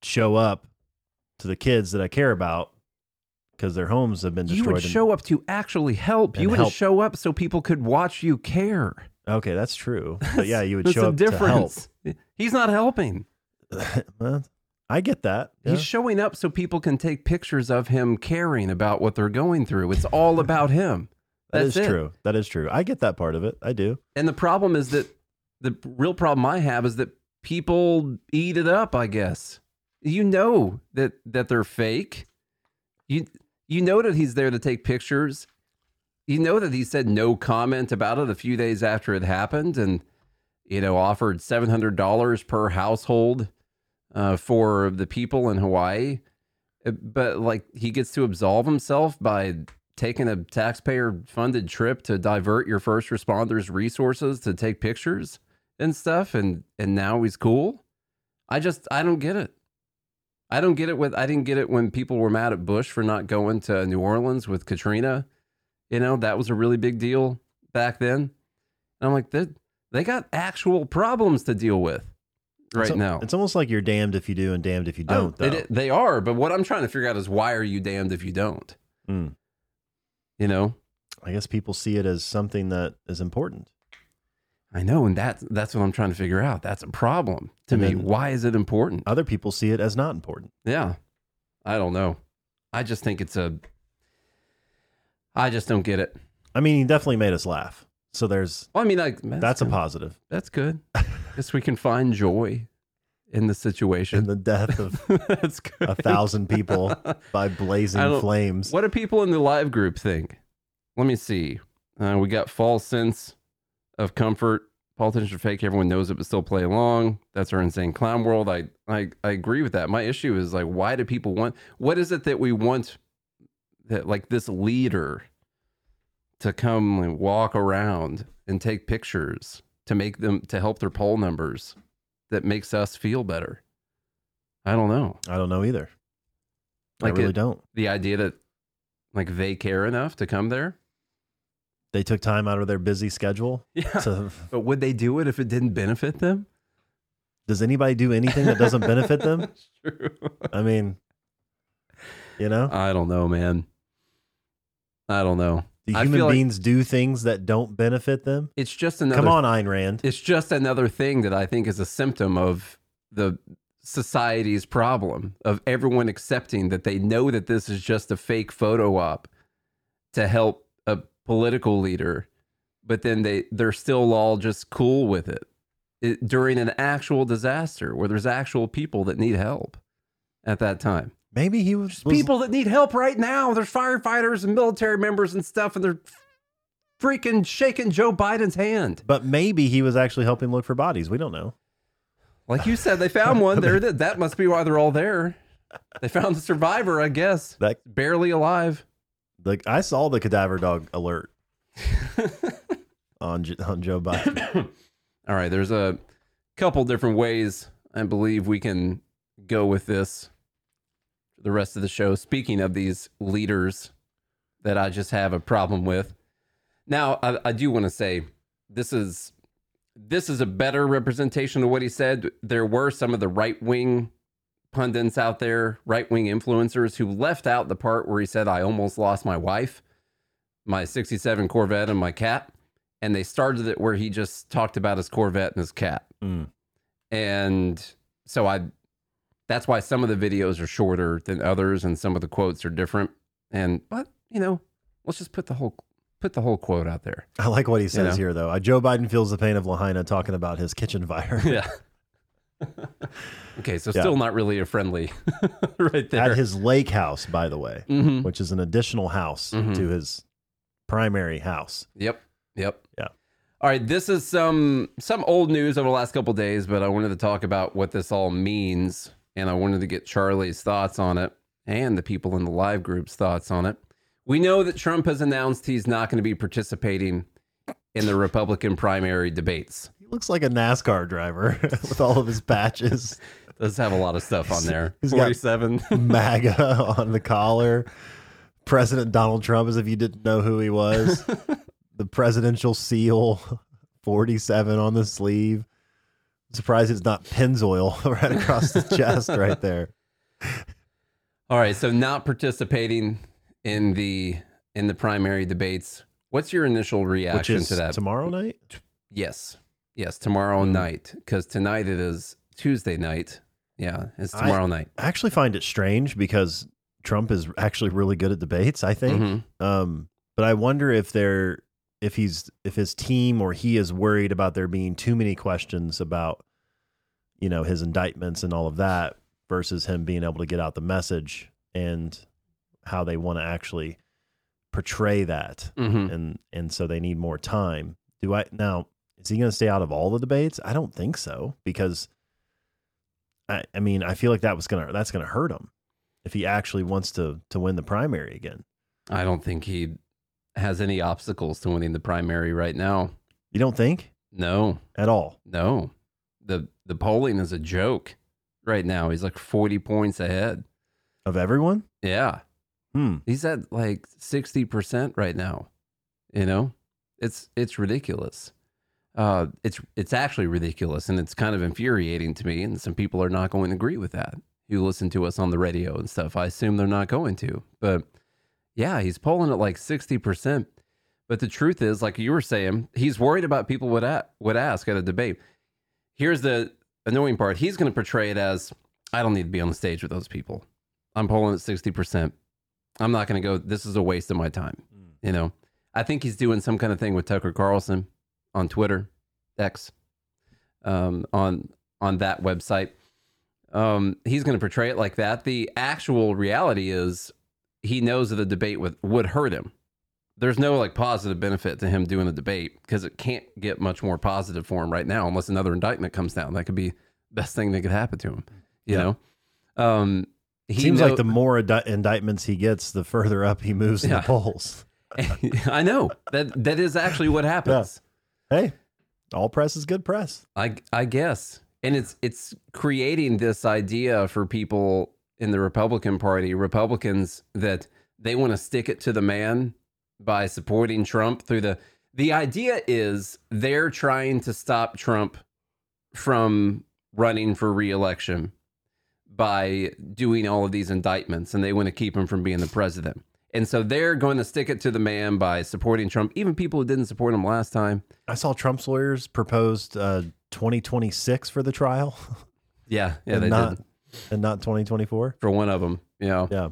[0.01, 0.65] show up
[1.39, 2.71] to the kids that I care about
[3.55, 4.73] because their homes have been You destroyed.
[4.75, 6.39] would and- show up to actually help.
[6.39, 6.73] You wouldn't help.
[6.73, 8.95] show up so people could watch you care.
[9.27, 10.19] okay, that's true.
[10.36, 11.89] But yeah, you would show up to difference.
[12.37, 13.25] He's not helping.
[14.19, 14.43] Well,
[14.89, 15.53] I get that.
[15.63, 15.71] Yeah.
[15.71, 19.65] He's showing up so people can take pictures of him caring about what they're going
[19.65, 19.91] through.
[19.91, 21.09] It's all about him.
[21.51, 21.87] That That's it.
[21.87, 22.11] true.
[22.23, 22.67] That is true.
[22.71, 23.57] I get that part of it.
[23.61, 23.97] I do.
[24.15, 25.07] And the problem is that
[25.61, 27.09] the real problem I have is that
[27.41, 29.59] people eat it up, I guess.
[30.01, 32.27] You know that that they're fake.
[33.07, 33.25] You
[33.67, 35.47] you know that he's there to take pictures.
[36.27, 39.77] You know that he said no comment about it a few days after it happened
[39.77, 40.01] and
[40.65, 43.47] you know offered $700 per household
[44.15, 46.19] uh, for the people in Hawaii.
[46.86, 49.56] Uh, But like he gets to absolve himself by
[49.95, 55.39] taking a taxpayer funded trip to divert your first responders resources to take pictures
[55.80, 57.84] and stuff and and now he's cool.
[58.49, 59.54] I just i don't get it.
[60.49, 62.89] I don't get it with i didn't get it when people were mad at bush
[62.89, 65.26] for not going to new orleans with katrina.
[65.89, 67.39] You know that was a really big deal
[67.71, 68.19] back then.
[68.19, 68.32] And
[69.02, 69.47] i'm like they,
[69.93, 72.03] they got actual problems to deal with
[72.75, 75.06] right It's now It's almost like you're damned if you do and damned if you
[75.06, 75.34] don't.
[75.39, 75.58] Oh, though.
[75.58, 78.12] it- they are but what i'm trying to figure out is why are you damned
[78.12, 78.75] if you don't
[79.10, 79.36] Mm.
[80.38, 80.75] you know
[81.25, 83.69] I guess people see it as something that is important.
[84.73, 86.62] I know, and that's that's what I'm trying to figure out.
[86.63, 87.95] That's a problem to And me.
[87.95, 89.03] Why is it important?
[89.08, 90.51] Other people see it as not important.
[90.65, 90.95] Yeah,
[91.63, 92.17] I don't know.
[92.73, 93.53] I just think it's a.
[95.36, 96.13] I just don't get it.
[96.53, 97.86] I mean, he definitely made us laugh.
[98.13, 100.80] So there's Well, I mean, like that's, that's a positive That's good.
[101.36, 102.67] Guess we can find joy
[103.32, 104.19] in the situation.
[104.19, 105.02] in the death of
[105.82, 106.95] a thousand people
[107.32, 108.71] by blazing flames.
[108.71, 110.38] What do people in the live group think?
[110.95, 111.60] Let me see.
[111.99, 113.36] Uh, we got false sense
[113.97, 114.63] of comfort.
[114.95, 115.63] Politicians are fake.
[115.63, 117.17] Everyone knows it, but still play along.
[117.34, 118.47] That's our insane clown world.
[118.47, 119.89] I, I, I agree with that.
[119.89, 121.56] My issue is like, why do people want?
[121.80, 122.99] What is it that we want?
[123.86, 125.23] That like this leader
[126.43, 131.15] to come and walk around and take pictures to make them to help their poll
[131.17, 131.75] numbers
[132.32, 133.63] that makes us feel better.
[134.65, 135.19] I don't know.
[135.29, 135.89] I don't know either.
[137.01, 137.62] Like I really it- don't.
[137.75, 138.34] The idea that
[139.13, 140.77] like they care enough to come there.
[141.93, 143.84] They took time out of their busy schedule Yeah.
[144.01, 146.47] to But would they do it if it didn't benefit them?
[147.47, 149.47] Does anybody do anything that doesn't benefit them?
[149.86, 150.10] True.
[150.51, 150.97] I mean,
[152.39, 153.65] you know, I don't know, man.
[155.08, 155.63] I don't know.
[155.85, 158.49] Do I human feel like beings do things that don't benefit them?
[158.55, 160.01] it's just another Come on, Ayn Rand.
[160.03, 162.77] It's just another thing that I think is a symptom of
[163.11, 163.37] the
[163.81, 168.95] society's problem of everyone accepting that they know that this is just a fake photo
[168.97, 169.27] op
[170.13, 172.29] to help a political leader,
[172.85, 175.43] but then they they're still all just cool with it.
[176.01, 179.77] it during an actual disaster where there's actual people that need help
[180.45, 181.11] at that time.
[181.35, 183.53] Maybe he was, was people that need help right now.
[183.53, 185.99] There's firefighters and military members and stuff, and they're
[187.01, 189.03] freaking shaking Joe Biden's hand.
[189.05, 191.09] but maybe he was actually helping look for bodies.
[191.09, 191.53] We don't know.
[192.47, 193.79] Like you said, they found one there.
[193.79, 195.35] That that must be why they're all there.
[196.01, 198.85] They found the survivor, I guess, That barely alive.
[199.43, 201.31] like I saw the cadaver dog alert
[203.19, 204.67] on on Joe Biden.
[205.27, 205.97] All right, there's a
[206.57, 209.01] couple different ways I believe we can
[209.47, 210.29] go with this
[211.43, 212.15] the rest of the show.
[212.15, 213.91] Speaking of these leaders
[214.63, 216.15] that I just have a problem with.
[216.88, 218.23] Now, I, I do want to say
[218.69, 219.34] this is
[219.95, 222.32] this is a better representation of what he said.
[222.41, 224.10] There were some of the right wing
[224.71, 228.62] pundits out there, right wing influencers who left out the part where he said, I
[228.62, 229.84] almost lost my wife,
[230.65, 232.51] my 67 Corvette, and my cat.
[233.03, 236.06] And they started it where he just talked about his Corvette and his cat.
[236.23, 236.47] Mm.
[237.12, 237.86] And
[238.25, 238.62] so I,
[239.47, 242.63] that's why some of the videos are shorter than others and some of the quotes
[242.65, 243.12] are different.
[243.51, 244.62] And, but, you know,
[245.06, 245.75] let's just put the whole,
[246.21, 247.27] put the whole quote out there.
[247.38, 248.15] I like what he says know?
[248.17, 248.49] here, though.
[248.49, 251.67] Uh, Joe Biden feels the pain of Lahaina talking about his kitchen fire Yeah.
[253.60, 254.01] okay, so Yeah.
[254.01, 255.12] still not really a friendly
[255.79, 256.21] right there.
[256.32, 258.23] at his lake house, by the way, Mhm.
[258.23, 259.75] which is an additional house Mhm.
[259.75, 260.23] to his
[260.88, 261.88] primary house.
[261.95, 262.21] Yep.
[262.56, 262.82] Yep.
[262.97, 263.08] Yeah.
[263.62, 266.88] All right, this is some some old news over the last couple days, but I
[266.89, 270.99] wanted to talk about what this all means and I wanted to get Charlie's thoughts
[270.99, 271.31] on it
[271.65, 273.77] and the people in the live group's thoughts on it.
[274.25, 277.25] We know that Trump has announced he's not going to be participating
[277.95, 279.89] in the Republican primary debates.
[279.99, 283.19] He looks like a NASCAR driver with all of his patches,
[283.59, 284.95] Does have a lot of stuff on there.
[285.01, 285.81] He's got- 47.
[286.07, 286.63] MAGA
[286.97, 287.85] on the collar.
[288.65, 291.23] President Donald Trump, as if you didn't know who he was.
[291.95, 293.61] the presidential seal,
[294.03, 295.65] 47 on the sleeve.
[296.53, 299.89] Surprised it's not Pennzoil right across the chest right there.
[301.49, 303.19] All right, so not participating
[303.63, 304.37] in the
[304.75, 306.03] in the primary debates.
[306.29, 307.93] What's your initial reaction to that?
[307.93, 308.79] tomorrow night?
[309.11, 309.57] Yes.
[309.95, 310.71] Yes, tomorrow Mm.
[310.71, 313.41] night because tonight it is Tuesday night.
[313.77, 314.87] Yeah, it's I- tomorrow night.
[314.97, 316.67] I actually find it strange because
[317.03, 319.21] Trump is actually really good at debates, I think.
[319.21, 319.43] Mhm.
[319.59, 321.59] Um, but I wonder if they're
[322.03, 326.01] if he's if his team or he is worried about there being too many questions
[326.01, 326.43] about
[327.39, 329.15] you know his indictments and all of that
[329.49, 332.19] versus him being able to get out the message and
[332.85, 333.97] how they want to actually
[334.71, 336.11] portray that Mhm.
[336.11, 337.95] and and so they need more time.
[338.21, 338.87] Do I now
[339.17, 340.59] is he going to stay out of all the debates?
[340.65, 342.09] I don't think so because
[343.49, 345.69] I I mean, I feel like that was going to that's going to hurt him
[346.25, 348.63] if he actually wants to to win the primary again.
[349.09, 349.95] I don't think he
[350.55, 353.11] has any obstacles to winning the primary right now.
[353.51, 355.39] You don't think No, at all?
[355.45, 355.91] no.
[356.45, 358.15] The the polling is a joke
[358.65, 359.09] right now.
[359.09, 360.63] He's like 40 points ahead.
[361.25, 361.83] Of everyone?
[362.01, 362.39] Yeah.
[362.93, 363.17] Hmm.
[363.25, 365.69] He's at like 60% right now.
[366.33, 366.73] You know?
[367.19, 368.51] It's it's ridiculous.
[369.15, 373.23] Uh it's it's actually ridiculous and it's kind of infuriating to me and some people
[373.23, 374.33] are not going to agree with that.
[374.69, 376.35] Who listen to us on the radio and stuff.
[376.35, 377.61] I assume they're not going to.
[377.79, 378.03] But
[378.75, 380.65] yeah, he's polling at like 60%.
[381.29, 384.57] But the truth is, like you were saying, he's worried about people would a- would
[384.57, 385.39] ask at a debate.
[386.15, 386.73] Here's the
[387.05, 387.57] annoying part.
[387.57, 388.73] He's going to portray it as
[389.13, 390.65] I don't need to be on the stage with those people.
[391.15, 392.31] I'm polling at 60%.
[392.99, 393.57] I'm not going to go.
[393.57, 394.81] This is a waste of my time.
[395.21, 395.51] You know,
[395.93, 398.07] I think he's doing some kind of thing with Tucker Carlson
[398.53, 399.09] on Twitter,
[399.57, 399.91] X,
[400.83, 401.69] um, on
[402.01, 402.89] on that website.
[403.71, 405.45] Um, he's going to portray it like that.
[405.45, 407.31] The actual reality is
[407.83, 409.71] he knows that the debate with, would hurt him.
[410.37, 414.01] There's no like positive benefit to him doing a debate because it can't get much
[414.01, 416.53] more positive for him right now unless another indictment comes down.
[416.53, 416.95] That could be the
[417.33, 418.43] best thing that could happen to him.
[418.85, 419.03] You Yeah.
[419.77, 420.25] know, um,
[420.67, 424.03] he Seems know- like the more indi- indictments he gets, the further up he moves
[424.03, 424.21] in Yeah.
[424.21, 424.85] the polls.
[425.67, 428.01] I know that that is actually what happens.
[428.49, 428.73] Hey,
[429.33, 430.47] all press is good press.
[430.55, 436.53] I I guess, and it's it's creating this idea for people in the Republican Party,
[436.53, 437.87] Republicans that
[438.19, 439.73] they want to stick it to the man
[440.19, 441.77] by supporting Trump through the.
[442.13, 445.37] The idea is they're trying to stop Trump
[446.13, 446.83] from
[447.15, 448.51] running for reelection
[449.35, 452.67] by doing all of these indictments, and they want to keep him from being the
[452.67, 453.23] president.
[453.55, 456.79] And so they're going to stick it to the man by supporting Trump, even people
[456.79, 458.03] who didn't support him last time.
[458.27, 462.17] I saw Trump's lawyers proposed uh, 2026 for the trial
[462.87, 463.85] Yeah, yeah, and they not did
[464.32, 465.38] and not 2024.
[465.39, 465.99] for one of them.
[466.19, 466.69] You know, Yeah.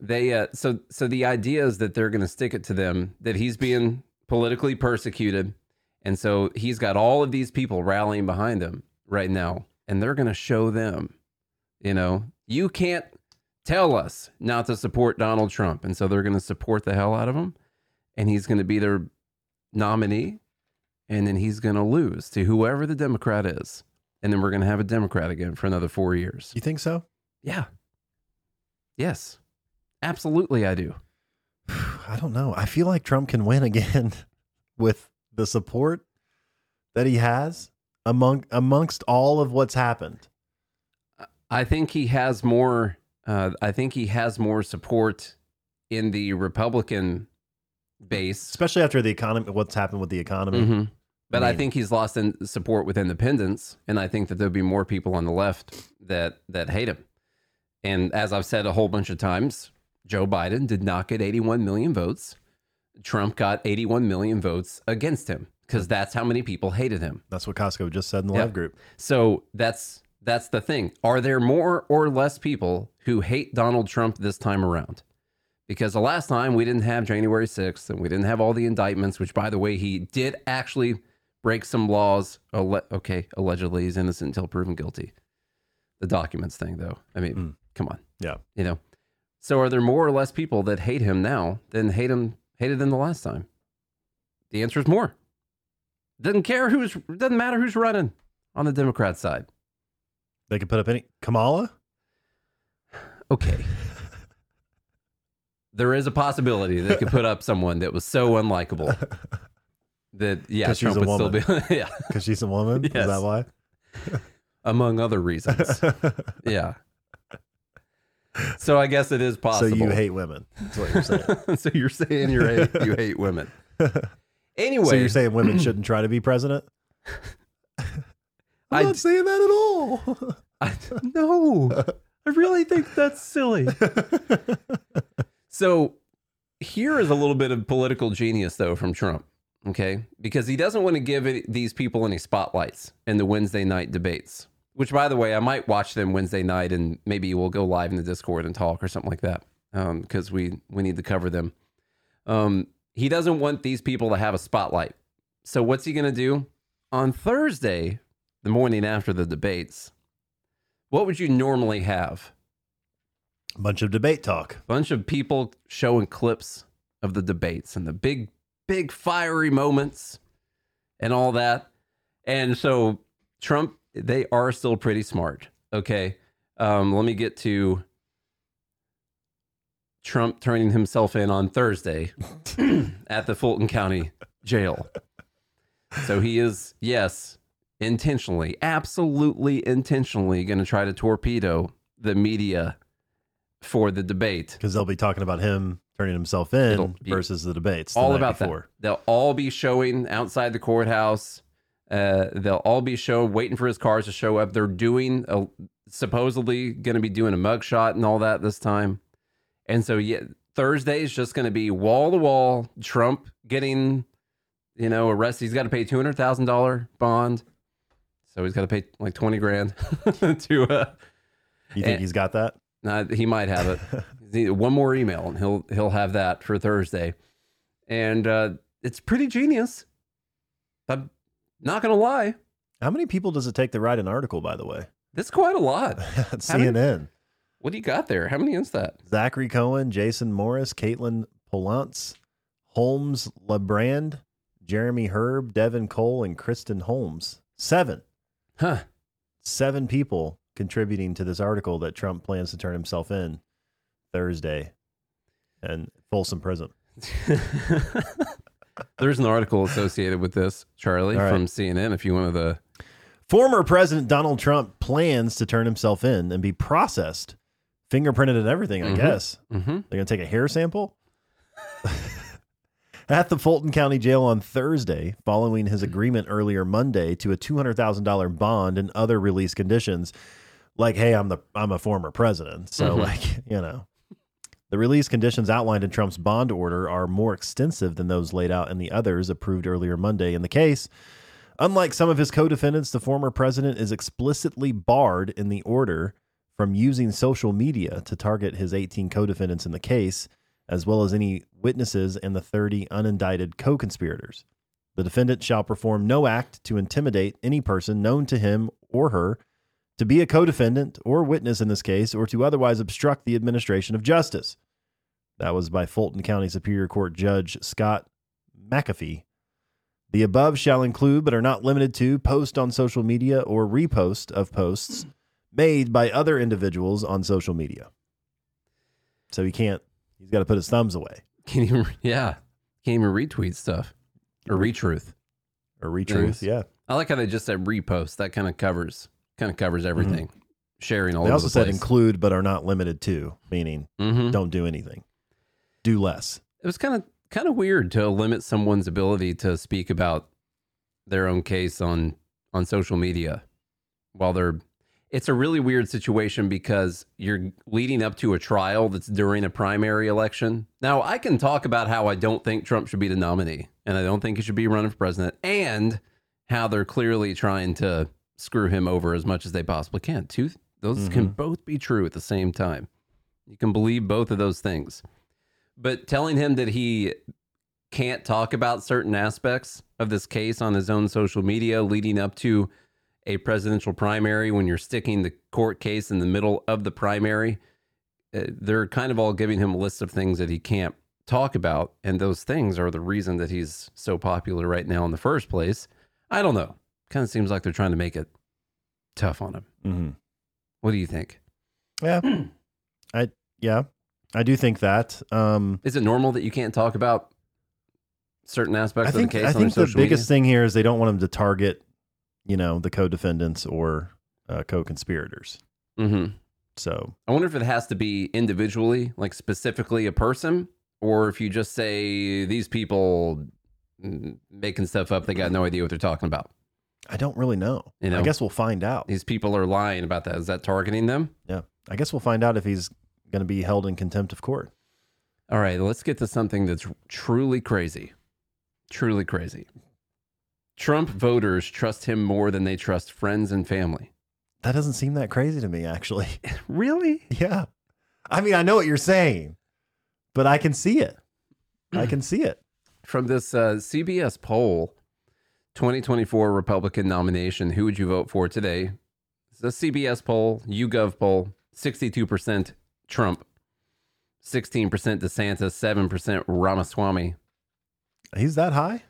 [0.00, 3.14] they uh, so so the idea is that they're going to stick it to them
[3.20, 5.54] that he's being politically persecuted,
[6.02, 10.14] and so he's got all of these people rallying behind him right now, and they're
[10.14, 11.14] going to show them,
[11.80, 13.04] you know, you can't
[13.64, 17.14] tell us not to support Donald Trump, and so they're going to support the hell
[17.14, 17.54] out of him,
[18.16, 19.06] and he's going to be their
[19.72, 20.38] nominee,
[21.08, 23.84] and then he's going to lose to whoever the Democrat is,
[24.24, 26.50] and then we're going to have a Democrat again for another four years.
[26.54, 27.04] You think so?
[27.42, 27.66] Yeah.
[28.96, 29.38] Yes.
[30.02, 30.94] Absolutely, I do.
[31.68, 32.54] I don't know.
[32.56, 34.12] I feel like Trump can win again
[34.78, 36.06] with the support
[36.94, 37.70] that he has
[38.06, 40.28] among amongst all of what's happened.
[41.50, 42.96] I think he has more.
[43.26, 45.36] Uh, I think he has more support
[45.90, 47.26] in the Republican
[48.06, 50.60] base, Especially after the economy what's happened with the economy.
[50.62, 50.90] Mhm.
[51.30, 54.52] But I, mean- think he's lost in support with independents, and I think that there'll
[54.52, 56.98] be more people on the left that that hate him.
[57.82, 59.70] And as I've said a whole bunch of times,
[60.06, 62.36] Joe Biden did not get 81 million votes.
[63.02, 67.22] Trump got 81 million votes against him because that's how many people hated him.
[67.28, 68.40] That's what Costco just said in the Yeah.
[68.42, 68.76] live group.
[68.96, 70.92] So that's that's the thing.
[71.02, 75.02] Are there more or less people who hate Donald Trump this time around?
[75.68, 78.64] Because the last time we didn't have January 6th and we didn't have all the
[78.64, 81.00] indictments, which by the way, he did actually
[81.44, 82.40] break some laws.
[82.52, 85.12] Alle- okay, allegedly he's innocent until proven guilty.
[86.00, 86.98] The documents thing though.
[87.14, 87.56] I mean, Mm.
[87.76, 88.00] come on.
[88.18, 88.36] Yeah.
[88.56, 88.78] You know.
[89.40, 92.80] So are there more or less people that hate him now than hate him hated
[92.80, 93.46] him the last time?
[94.50, 95.14] The answer is more.
[96.20, 98.12] Doesn't care who's doesn't matter who's running
[98.54, 99.46] on the Democrat side.
[100.48, 101.72] They could put up any Kamala?
[103.30, 103.64] Okay.
[105.72, 108.96] there is a possibility they could put up someone that was so unlikable
[110.18, 111.40] that yeah, Trump a would still be
[111.74, 112.84] yeah, Because she's a woman?
[112.84, 113.44] Is that why?
[114.64, 115.80] among other reasons.
[116.44, 116.74] yeah.
[118.58, 119.76] So I guess it is possible.
[119.76, 120.44] so you hate women.
[120.60, 121.56] That's what you're saying.
[121.56, 123.50] so you're saying you hate you hate women.
[124.56, 126.64] Anyway, So you're saying women shouldn't try to be president?
[127.76, 127.84] I'm
[128.70, 130.34] I- not saying that at all.
[130.60, 130.72] I,
[131.14, 131.70] no,
[132.26, 133.66] I really think that's silly.
[135.48, 135.94] so
[136.60, 139.24] here is a little bit of political genius, though, from Trump.
[139.66, 143.64] Okay, because he doesn't want to give it, these people any spotlights in the Wednesday
[143.64, 144.46] night debates.
[144.74, 147.90] Which, by the way, I might watch them Wednesday night, and maybe we'll go live
[147.90, 151.30] in the Discord and talk or something like that, because we we need to cover
[151.30, 151.52] them.
[152.26, 154.94] Um, he doesn't want these people to have a spotlight.
[155.44, 156.46] So what's he going to do
[156.92, 158.00] on Thursday,
[158.42, 159.92] the morning after the debates?
[160.90, 162.32] What would you normally have?
[163.56, 164.66] A bunch of debate talk.
[164.66, 166.64] bunch of people showing clips
[167.02, 168.28] of the debates and the big,
[168.66, 170.18] big fiery moments
[171.00, 171.70] and all that.
[172.26, 173.00] And so
[173.40, 175.48] Trump, they are still pretty smart.
[175.72, 176.16] Okay.
[176.56, 177.82] Um, let me get to
[180.04, 182.12] Trump turning himself in on Thursday
[183.08, 184.12] at the Fulton County
[184.44, 184.86] Jail.
[186.06, 187.38] So he is, yes,
[187.80, 192.76] intentionally, absolutely intentionally going to try to torpedo the media
[193.62, 194.52] for the debate.
[194.52, 197.94] Because they'll be talking about him turning himself in versus the debates.
[197.94, 198.68] the all about before.
[198.80, 198.82] that.
[198.82, 201.42] They'll all be showing outside the courthouse.
[201.90, 204.52] Uh, they'll all be showing, waiting for his cars to show up.
[204.52, 205.46] They're doing a,
[205.88, 209.00] supposedly going to be doing a mugshot and all that this time.
[209.66, 210.20] And so, yeah,
[210.56, 212.68] Thursday is just going to be wall to wall.
[212.80, 214.04] Trump getting,
[214.76, 215.44] you know, arrested.
[215.44, 217.44] He's got to pay two hundred thousand dollar bond.
[218.34, 219.74] So he's got to pay like twenty grand
[220.14, 220.62] to.
[220.68, 220.84] Uh,
[221.74, 222.54] You think And- he's got that?
[222.86, 223.78] uh, he might have it.
[224.34, 227.14] One more email, and he'll he'll have that for Thursday.
[227.88, 228.50] and uh,
[228.82, 229.86] it's pretty genius.
[230.88, 231.10] I'm
[231.60, 232.34] not gonna lie,
[232.82, 234.86] How many people does it take to write an article, by the way?
[235.14, 236.00] that's quite a lot.
[236.02, 237.08] How many- CNN.
[237.60, 238.28] What do you got there?
[238.28, 238.96] How many is that?
[239.08, 242.14] Zachary Cohen, Jason Morris, Katelyn Polantz,
[242.66, 244.18] Holmes Lybrand,
[244.66, 247.40] Jeremy Herb, Devan Cole, and Kristen Holmes.
[247.56, 248.02] Seven.
[248.58, 248.80] Huh?
[249.40, 253.40] Seven people contributing to this article that Trump plans to turn himself in
[254.24, 254.70] Thursday
[255.60, 256.68] and Folsom Prison.
[258.98, 261.28] There's an article associated with this, Charlie, right.
[261.30, 261.92] from CNN.
[261.92, 262.58] If you want to, the
[263.28, 267.34] Former President Donald Trump plans to turn himself in and be processed,
[267.90, 268.96] fingerprinted and everything, I Mhm.
[268.96, 269.38] guess.
[269.52, 269.64] Mhm.
[269.66, 270.96] They're going to take a hair sample?
[273.08, 278.38] At the Fulton County Jail on Thursday, following his agreement earlier Monday to a $200,000
[278.38, 280.12] bond and other release conditions,
[280.76, 282.72] like, hey, I'm the I'm a former president.
[282.72, 283.02] So, Mhm.
[283.02, 283.86] like, you know.
[284.74, 288.72] The release conditions outlined in Trump's bond order are more extensive than those laid out
[288.72, 290.88] in the others approved earlier Monday in the case.
[291.60, 296.12] Unlike some of his co defendants, the former president is explicitly barred in the order
[296.56, 300.26] from using social media to target his 18 co defendants in the case,
[300.68, 304.44] as well as any witnesses and the 30 unindicted co conspirators.
[304.96, 309.38] The defendant shall perform no act to intimidate any person known to him or her
[309.98, 313.36] to be a co defendant or witness in this case, or to otherwise obstruct the
[313.36, 314.56] administration of justice.
[315.38, 318.06] That was by Fulton County Superior Court Judge Scott
[318.70, 319.24] McAfee.
[320.12, 324.30] The above shall include, but are not limited to, post on social media or repost
[324.30, 325.06] of posts
[325.52, 327.88] made by other individuals on social media.
[329.32, 329.82] So he can't,
[330.18, 331.84] he's got to put his thumbs away can you?
[332.00, 332.34] Yeah,
[332.84, 333.92] can't even retweet stuff
[334.48, 335.12] or retruth.
[335.82, 336.22] or retruth.
[336.22, 336.42] Things.
[336.42, 336.62] Yeah.
[336.88, 338.16] I like how they just said repost.
[338.16, 340.30] That kind of covers kind of covers everything.
[340.80, 341.74] Sharing all They also the said place.
[341.74, 344.32] include, but are not limited to, meaning Mhm.
[344.32, 345.02] don't do anything,
[345.84, 346.40] do less.
[346.62, 350.28] It was kind of kind of weird to limit someone's ability to speak about
[351.06, 352.16] their own case on
[352.52, 353.44] on social media
[354.12, 354.58] while they're
[355.10, 359.50] it's a really weird situation because you're leading up to a trial that's during a
[359.50, 360.66] primary election.
[360.80, 363.96] Now, I can talk about how I don't think Trump should be the nominee and
[363.96, 366.00] I don't think he should be running for president and
[366.48, 370.26] how they're clearly trying to screw him over as much as they possibly can.
[370.26, 371.32] Two those can mm-hmm.
[371.32, 372.88] both be true at the same time.
[373.46, 375.02] You can believe both of those things.
[375.76, 377.14] But telling him that he
[377.90, 382.34] can't talk about certain aspects of this case on his own social media leading up
[382.36, 382.68] to
[383.26, 387.58] a presidential primary when you're sticking the court case in the middle of the primary,
[388.34, 390.94] uh, they're kind of all giving him a list of things that he can't
[391.26, 391.92] talk about.
[392.02, 395.48] And those things are the reason that he's so popular right now in the first
[395.48, 395.88] place.
[396.30, 396.74] I don't know.
[397.10, 398.28] Kind of seems like they're trying to make it
[399.16, 399.66] tough on him.
[399.84, 400.10] Mm-hmm.
[400.80, 401.40] What do you think?
[402.02, 402.20] Yeah.
[403.14, 403.84] I, yeah,
[404.34, 405.22] I do think that.
[405.30, 407.30] Um, Is it normal that you can't talk about
[408.44, 410.16] certain aspects I think, of the case I think the biggest media?
[410.18, 411.82] thing here is they don't want them to target,
[412.44, 414.10] you know, the co defendants or
[414.48, 415.58] uh, co conspirators.
[415.98, 416.36] Mm-hmm.
[416.76, 420.68] So, I wonder if it has to be individually, like specifically a person,
[421.00, 423.46] or if you just say these people
[424.50, 426.50] making stuff up, they got no idea what they're talking about.
[427.08, 427.92] I don't really know.
[428.00, 428.18] You know?
[428.18, 429.06] I guess we'll find out.
[429.06, 430.36] These people are lying about that.
[430.36, 431.30] Is that targeting them?
[431.48, 431.62] Yeah.
[431.88, 432.90] I guess we'll find out if he's
[433.34, 434.70] going to be held in contempt of court.
[435.50, 438.12] All right, let's get to something that's truly crazy.
[438.90, 439.66] Truly crazy.
[440.76, 444.12] Trump voters trust him more than they trust friends and family.
[444.62, 446.28] That doesn't seem that crazy to me, actually.
[446.68, 447.24] Really?
[447.28, 447.64] yeah.
[448.30, 449.56] I mean, I know what you're saying,
[450.32, 451.16] but I can see it.
[451.92, 452.60] I can see it.
[453.04, 454.94] From this uh, CBS poll,
[455.74, 458.92] 2024 Republican nomination, who would you vote for today?
[459.50, 462.72] It's a CBS poll, YouGov poll, 62%
[463.08, 463.44] Trump,
[464.44, 467.34] 16% DeSantis, 7% Ramaswamy.
[468.36, 469.02] He's that high?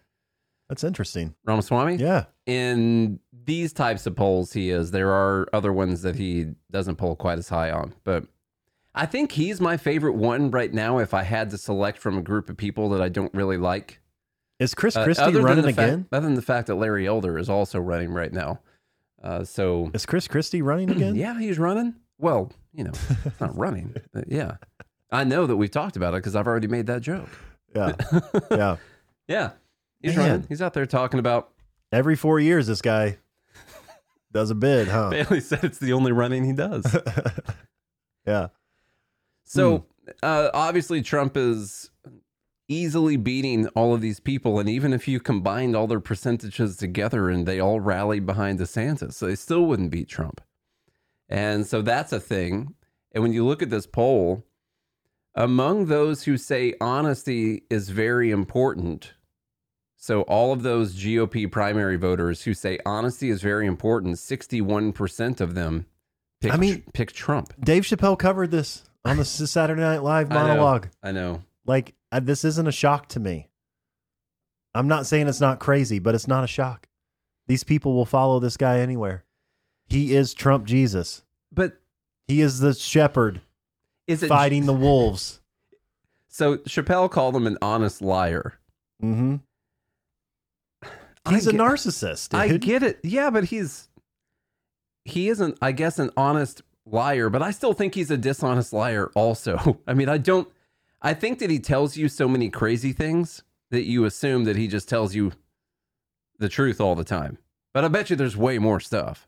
[0.68, 1.34] That's interesting.
[1.44, 1.96] Ramaswamy?
[1.96, 2.24] Yeah.
[2.46, 4.90] In these types of polls, he is.
[4.90, 8.24] There are other ones that he doesn't poll quite as high on, but
[8.94, 10.98] I think he's my favorite one right now.
[10.98, 14.00] If I had to select from a group of people that I don't really like,
[14.60, 16.06] Is Chris Uh, Christie than running the fact- again?
[16.12, 18.60] other than the fact that Larry Elder is also running right now,
[19.22, 21.14] uh, so Is Chris Christie running again?
[21.16, 21.94] yeah, he's running.
[22.18, 22.92] Well, you know,
[23.24, 23.94] it's not running.
[24.26, 24.56] Yeah,
[25.10, 27.28] I know that we've talked about it because I've already made that joke.
[27.74, 27.92] Yeah.
[28.50, 28.76] Yeah.
[29.28, 29.50] Yeah,
[30.02, 30.28] he's Man.
[30.30, 30.46] running.
[30.48, 31.50] He's out there talking about.
[31.92, 33.18] Every four years, this guy
[34.32, 35.10] does a bid, huh?
[35.10, 36.84] Bailey said it's the only running he does.
[38.26, 38.48] yeah.
[39.44, 40.10] So Hmm.
[40.22, 41.90] uh, obviously, Trump is
[42.68, 47.28] easily beating all of these people, and even if you combined all their percentages together
[47.30, 50.40] and they all rallied behind DeSantis, they still wouldn't beat Trump.
[51.28, 52.74] And so that's a thing.
[53.12, 54.44] And when you look at this poll,
[55.36, 59.14] Among those who say honesty is very important,
[59.96, 65.54] so all of those GOP primary voters who say honesty is very important, 61% of
[65.56, 65.86] them
[66.40, 67.52] pick, I mean- pick Trump.
[67.58, 70.46] Dave Chappelle covered this on the Saturday Night Live I know.
[70.46, 70.88] monologue.
[71.02, 71.42] I know.
[71.66, 73.48] Like, I, this isn't a shock to me.
[74.72, 76.86] I'm not saying it's not crazy, but it's not a shock.
[77.48, 79.24] These people will follow this guy anywhere.
[79.88, 81.22] He is Trump Jesus.
[81.52, 81.78] But
[82.26, 83.40] He is the shepherd
[84.06, 85.40] is it fighting the wolves.
[86.28, 88.54] So Chappelle called him an honest liar.
[89.02, 89.36] Mm-hmm.
[91.30, 92.30] He's a get- narcissist.
[92.30, 92.40] Dude.
[92.40, 92.98] I get it.
[93.02, 93.88] Yeah, but he's
[95.04, 99.10] he isn't, I guess, an honest liar, but I still think he's a dishonest liar
[99.14, 99.78] also.
[99.86, 100.48] I mean, I don't
[101.00, 104.66] I think that he tells you so many crazy things that you assume that he
[104.68, 105.32] just tells you
[106.38, 107.38] the truth all the time.
[107.72, 109.26] But I bet you there's way more stuff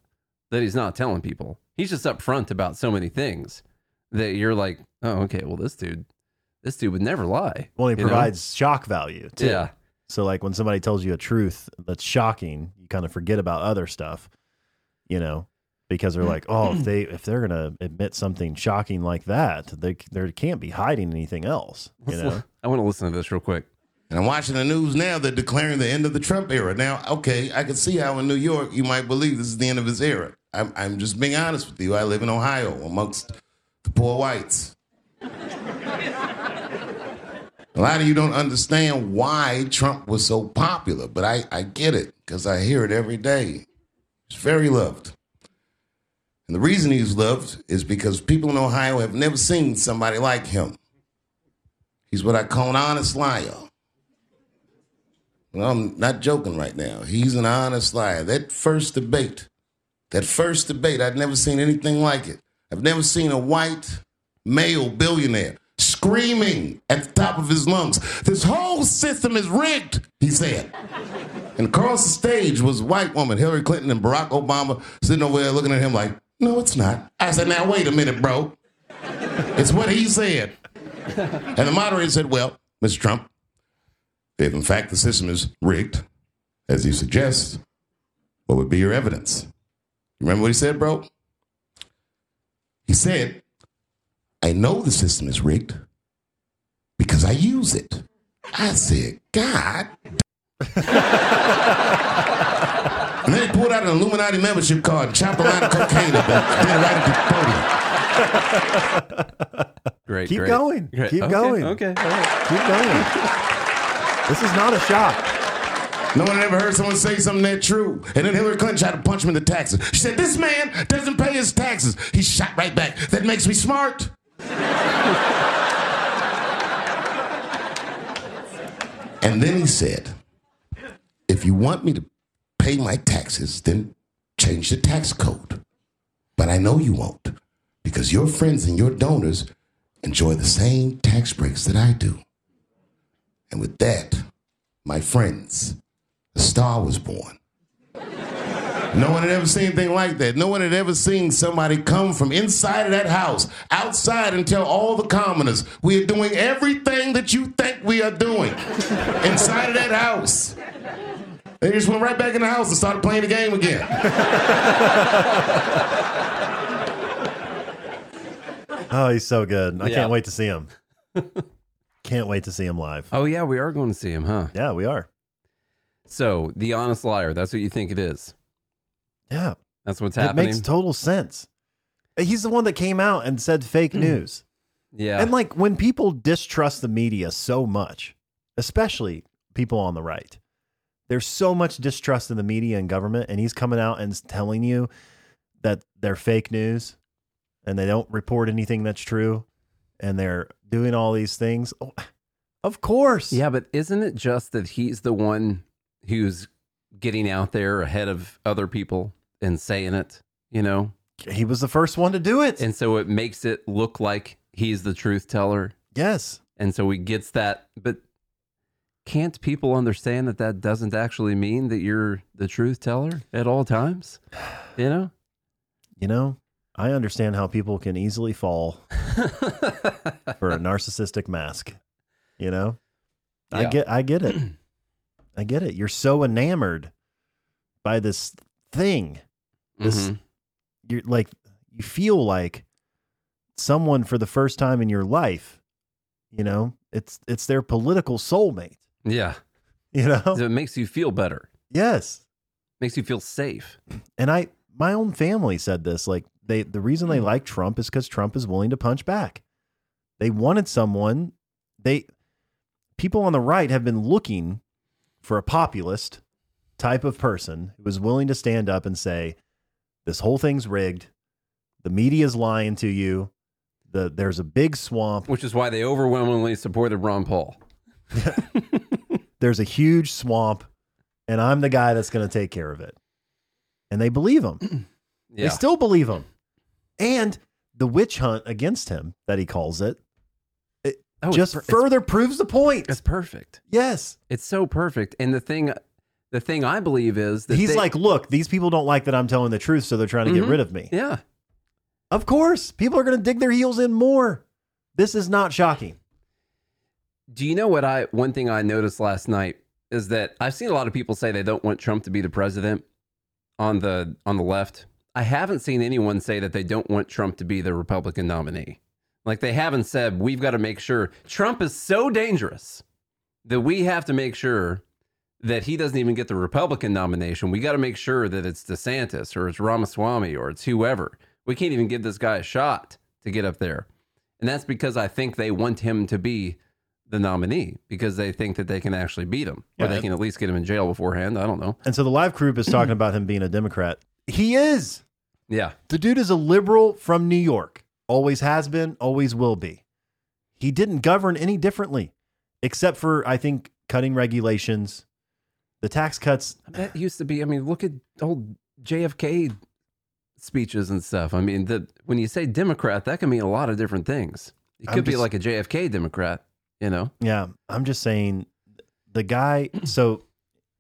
[0.51, 1.61] that he's not telling people.
[1.77, 3.63] He's just upfront about so many things
[4.13, 6.05] that you're like, oh, okay, well, this dude,
[6.63, 7.71] this dude would never lie.
[7.77, 8.09] Well, he you know?
[8.09, 9.47] provides shock value too.
[9.47, 9.69] Yeah.
[10.09, 13.63] So like when somebody tells you a truth that's shocking, you kind of forget about
[13.63, 14.31] other stuff,
[15.09, 15.49] you know,
[15.89, 19.97] because they're like, oh, if they if they're gonna admit something shocking like that, they
[20.13, 22.43] they can't be hiding anything else, you Let's know.
[22.63, 23.67] I want to listen to this real quick.
[24.09, 25.19] And I'm watching the news now.
[25.19, 26.75] They're declaring the end of the Trump era.
[26.75, 29.69] Now, okay, I can see how in New York you might believe this is the
[29.69, 30.35] end of his era.
[30.53, 31.95] I'm, I'm just being honest with you.
[31.95, 33.33] I live in Ohio amongst
[33.83, 34.77] the poor whites.
[37.77, 41.95] A lot of you don't understand why Trump was so popular, but I, I get
[41.95, 43.67] it because I hear it every day.
[44.31, 45.13] He's very loved.
[46.49, 50.47] And the reason he's loved is because people in Ohio have never seen somebody like
[50.47, 50.79] him.
[52.11, 53.66] He's what I call an honest liar.
[55.63, 57.03] I'm not joking right now.
[57.03, 58.23] He's an honest liar.
[58.25, 59.49] That first debate,
[60.11, 62.41] that first debate, I'd never seen anything like it.
[62.73, 64.01] I've never seen a white
[64.45, 70.29] male billionaire screaming at the top of his lungs, This whole system is rigged, he
[70.29, 70.73] said.
[71.59, 75.53] And across the stage was white woman, Hillary Clinton and Barack Obama, sitting over there
[75.53, 77.11] looking at him like, No, it's not.
[77.19, 78.53] I said, Now, wait a minute, bro.
[79.59, 80.53] It's what he said.
[81.17, 82.99] And the moderator said, Well, Mr.
[82.99, 83.31] Trump,
[84.39, 86.03] if in fact the system is rigged,
[86.69, 87.61] as you suggest,
[88.47, 89.47] what would be your evidence?
[90.21, 91.05] Remember what he said, bro?
[92.87, 93.43] He said,
[94.43, 95.75] I know the system is rigged
[96.99, 98.03] because I use it.
[98.59, 99.89] I said, God.
[100.61, 100.69] and
[103.35, 106.29] then he pulled out an Illuminati membership card and chopped a line of cocaine up
[106.29, 107.13] and did it right at the
[109.65, 109.73] podium.
[110.07, 110.29] Great.
[110.29, 110.49] Keep great.
[110.49, 110.87] going.
[110.95, 111.11] Great.
[111.11, 111.65] Keep Okay, going.
[111.65, 111.89] Okay.
[111.89, 112.47] all right.
[112.49, 113.05] Keep going.
[114.29, 115.37] This is not a shock.
[116.17, 118.03] No one ever heard someone say something that true.
[118.15, 119.87] And then Hillary Clinton tried to punch him in the taxes.
[119.93, 121.97] She said, This man doesn't pay his taxes.
[122.15, 122.97] He shot right back.
[123.11, 124.09] That makes me smart.
[129.23, 130.11] and then he said,
[131.29, 132.05] If you want me to
[132.59, 133.95] pay my taxes, then
[134.39, 135.63] change the tax code.
[136.37, 137.31] But I know you won't
[137.85, 139.47] because your friends and your donors
[140.03, 142.21] enjoy the same tax breaks that I do.
[143.51, 144.15] And with that,
[144.85, 145.77] my friends,
[146.35, 147.39] a star was born.
[147.95, 150.37] No one had ever seen anything like that.
[150.37, 154.65] No one had ever seen somebody come from inside of that house, outside, and tell
[154.65, 158.53] all the commoners, we are doing everything that you think we are doing
[159.25, 160.57] inside of that house.
[161.61, 163.87] They just went right back in the house and started playing the game again.
[168.89, 169.83] Oh, he's so good.
[169.83, 169.95] I Yeah.
[169.97, 170.69] can't wait to see him.
[172.07, 173.09] can't wait to see him live.
[173.13, 174.49] Oh yeah, we are going to see him, huh?
[174.55, 175.11] Yeah, we are.
[176.07, 177.35] So the honest liar.
[177.35, 178.35] That's what you think it is.
[179.31, 179.55] Yeah.
[179.85, 180.45] That's what's happening.
[180.45, 181.49] It makes total sense.
[182.19, 184.01] He's the one that came out and said fake hmm.
[184.01, 184.45] news.
[184.93, 185.21] yeah.
[185.21, 188.17] And like when people distrust the media so much,
[188.57, 190.39] especially people on the right,
[191.09, 194.65] there's so much distrust in the media and government, and he's coming out and telling
[194.65, 194.89] you
[195.63, 196.97] that they're fake news
[197.65, 199.45] and they don't report anything that's true
[200.01, 201.73] and they're doing all these things.
[201.81, 201.93] Oh,
[202.65, 203.33] of course.
[203.33, 205.63] yeah, but isn't it just that he's the one
[206.09, 206.49] who's
[206.99, 210.21] getting out there ahead of other people and saying it,
[210.51, 210.93] you know?
[211.31, 212.61] He was the first one to do it.
[212.61, 215.73] And so it makes it look like he's the truth teller.
[215.95, 216.41] yes.
[216.59, 217.69] And so he gets that.
[217.81, 217.99] But
[219.05, 223.65] can't people understand that that doesn't actually mean that you're the truth teller at all
[223.65, 224.19] times?
[224.77, 225.11] You know?
[225.99, 226.37] You know,
[226.77, 228.81] I understand how people can easily fall
[230.39, 231.75] for a narcissistic mask.
[232.39, 232.79] You know,
[233.51, 234.37] I get, I get it,
[235.37, 235.75] I get it.
[235.75, 236.93] You're so enamored
[237.83, 238.35] by this
[238.73, 239.21] thing.
[239.79, 240.19] This, Mhm.
[240.89, 241.29] you're like,
[241.75, 242.65] you feel like
[243.57, 245.61] someone for the first time in your life
[246.31, 248.77] You know, it's it's their political soulmate.
[249.05, 249.35] Yeah.
[249.93, 251.49] You know, So it makes you feel better.
[251.71, 252.27] yes.
[252.83, 253.79] Makes you feel safe.
[254.19, 254.49] And I,
[254.79, 256.07] my own family said this.
[256.07, 257.25] Like they, the reason they hmm.
[257.25, 259.43] like Trump is because Trump is willing to punch back.
[260.19, 261.33] They wanted someone.
[261.83, 262.07] They,
[262.97, 264.61] people on the right have been looking
[265.21, 266.21] for a populist
[266.79, 269.37] type of person who is willing to stand up and say,
[270.05, 271.09] "This whole thing's rigged.
[271.83, 273.31] The media's lying to you.
[273.91, 275.29] The there's a big swamp.
[275.29, 277.57] Which is why they overwhelmingly supported Ron Paul.
[279.41, 280.65] There's a huge swamp,
[281.29, 282.97] and I'm the guy that's going to take care of it."
[283.91, 284.87] And they believe him.
[285.29, 285.49] Yeah.
[285.49, 286.25] They still believe him.
[286.99, 287.39] And
[287.77, 289.99] the witch hunt against him that he calls it,
[290.85, 292.87] it Oh, just per- further proves the point.
[292.89, 293.61] It's perfect.
[293.71, 294.19] Yes.
[294.31, 295.15] It's so perfect.
[295.21, 295.73] And the thing
[296.33, 299.15] the thing I believe is that He's they- like, look, these people don't like that
[299.15, 300.51] I'm telling the truth, so they're trying to get Mhm.
[300.51, 300.89] rid of me.
[300.93, 301.19] Yeah.
[302.11, 302.73] Of course.
[302.73, 304.45] People are going to dig their heels in more.
[304.97, 305.97] This is not shocking.
[307.33, 309.57] Do you know what I one thing I noticed last night
[309.91, 312.21] is that I've seen a lot of people say they don't want Trump to be
[312.21, 312.85] the president
[313.59, 314.87] on the on the left.
[315.17, 318.81] I haven't seen anyone say that they don't want Trump to be the Republican nominee.
[319.25, 322.83] Like they haven't said we've got to make sure Trump is so dangerous
[323.47, 324.83] that we have to make sure
[325.41, 327.51] that he doesn't even get the Republican nomination.
[327.51, 331.19] We got to make sure that it's DeSantis or it's Ramaswamy or it's whoever.
[331.47, 333.87] We can't even give this guy a shot to get up there.
[334.39, 336.57] And that's because I think they want him to be
[337.09, 339.95] the nominee because they think that they can actually beat him or Yeah.
[339.95, 341.39] they can at least get him in jail beforehand.
[341.39, 341.77] I don't know.
[341.87, 343.99] And so the live group is talking about him being a Democrat.
[344.27, 345.05] He is.
[345.49, 345.73] Yeah.
[345.89, 347.85] The dude is a liberal from New York.
[348.09, 349.85] Always has been, always will be.
[350.59, 352.13] He didn't govern any differently,
[352.63, 355.07] except for, I think, cutting regulations.
[355.83, 357.93] The tax cuts, That used to be, I mean, look at
[358.23, 359.57] old JFK
[360.39, 361.35] speeches and stuff.
[361.35, 364.53] I mean, the, when you say Democrat, that can mean a lot of different things.
[364.81, 366.45] It could be like a JFK Democrat,
[366.81, 367.11] you know?
[367.21, 368.47] yeah, I'm just saying
[369.13, 369.71] the guy.
[369.85, 370.25] So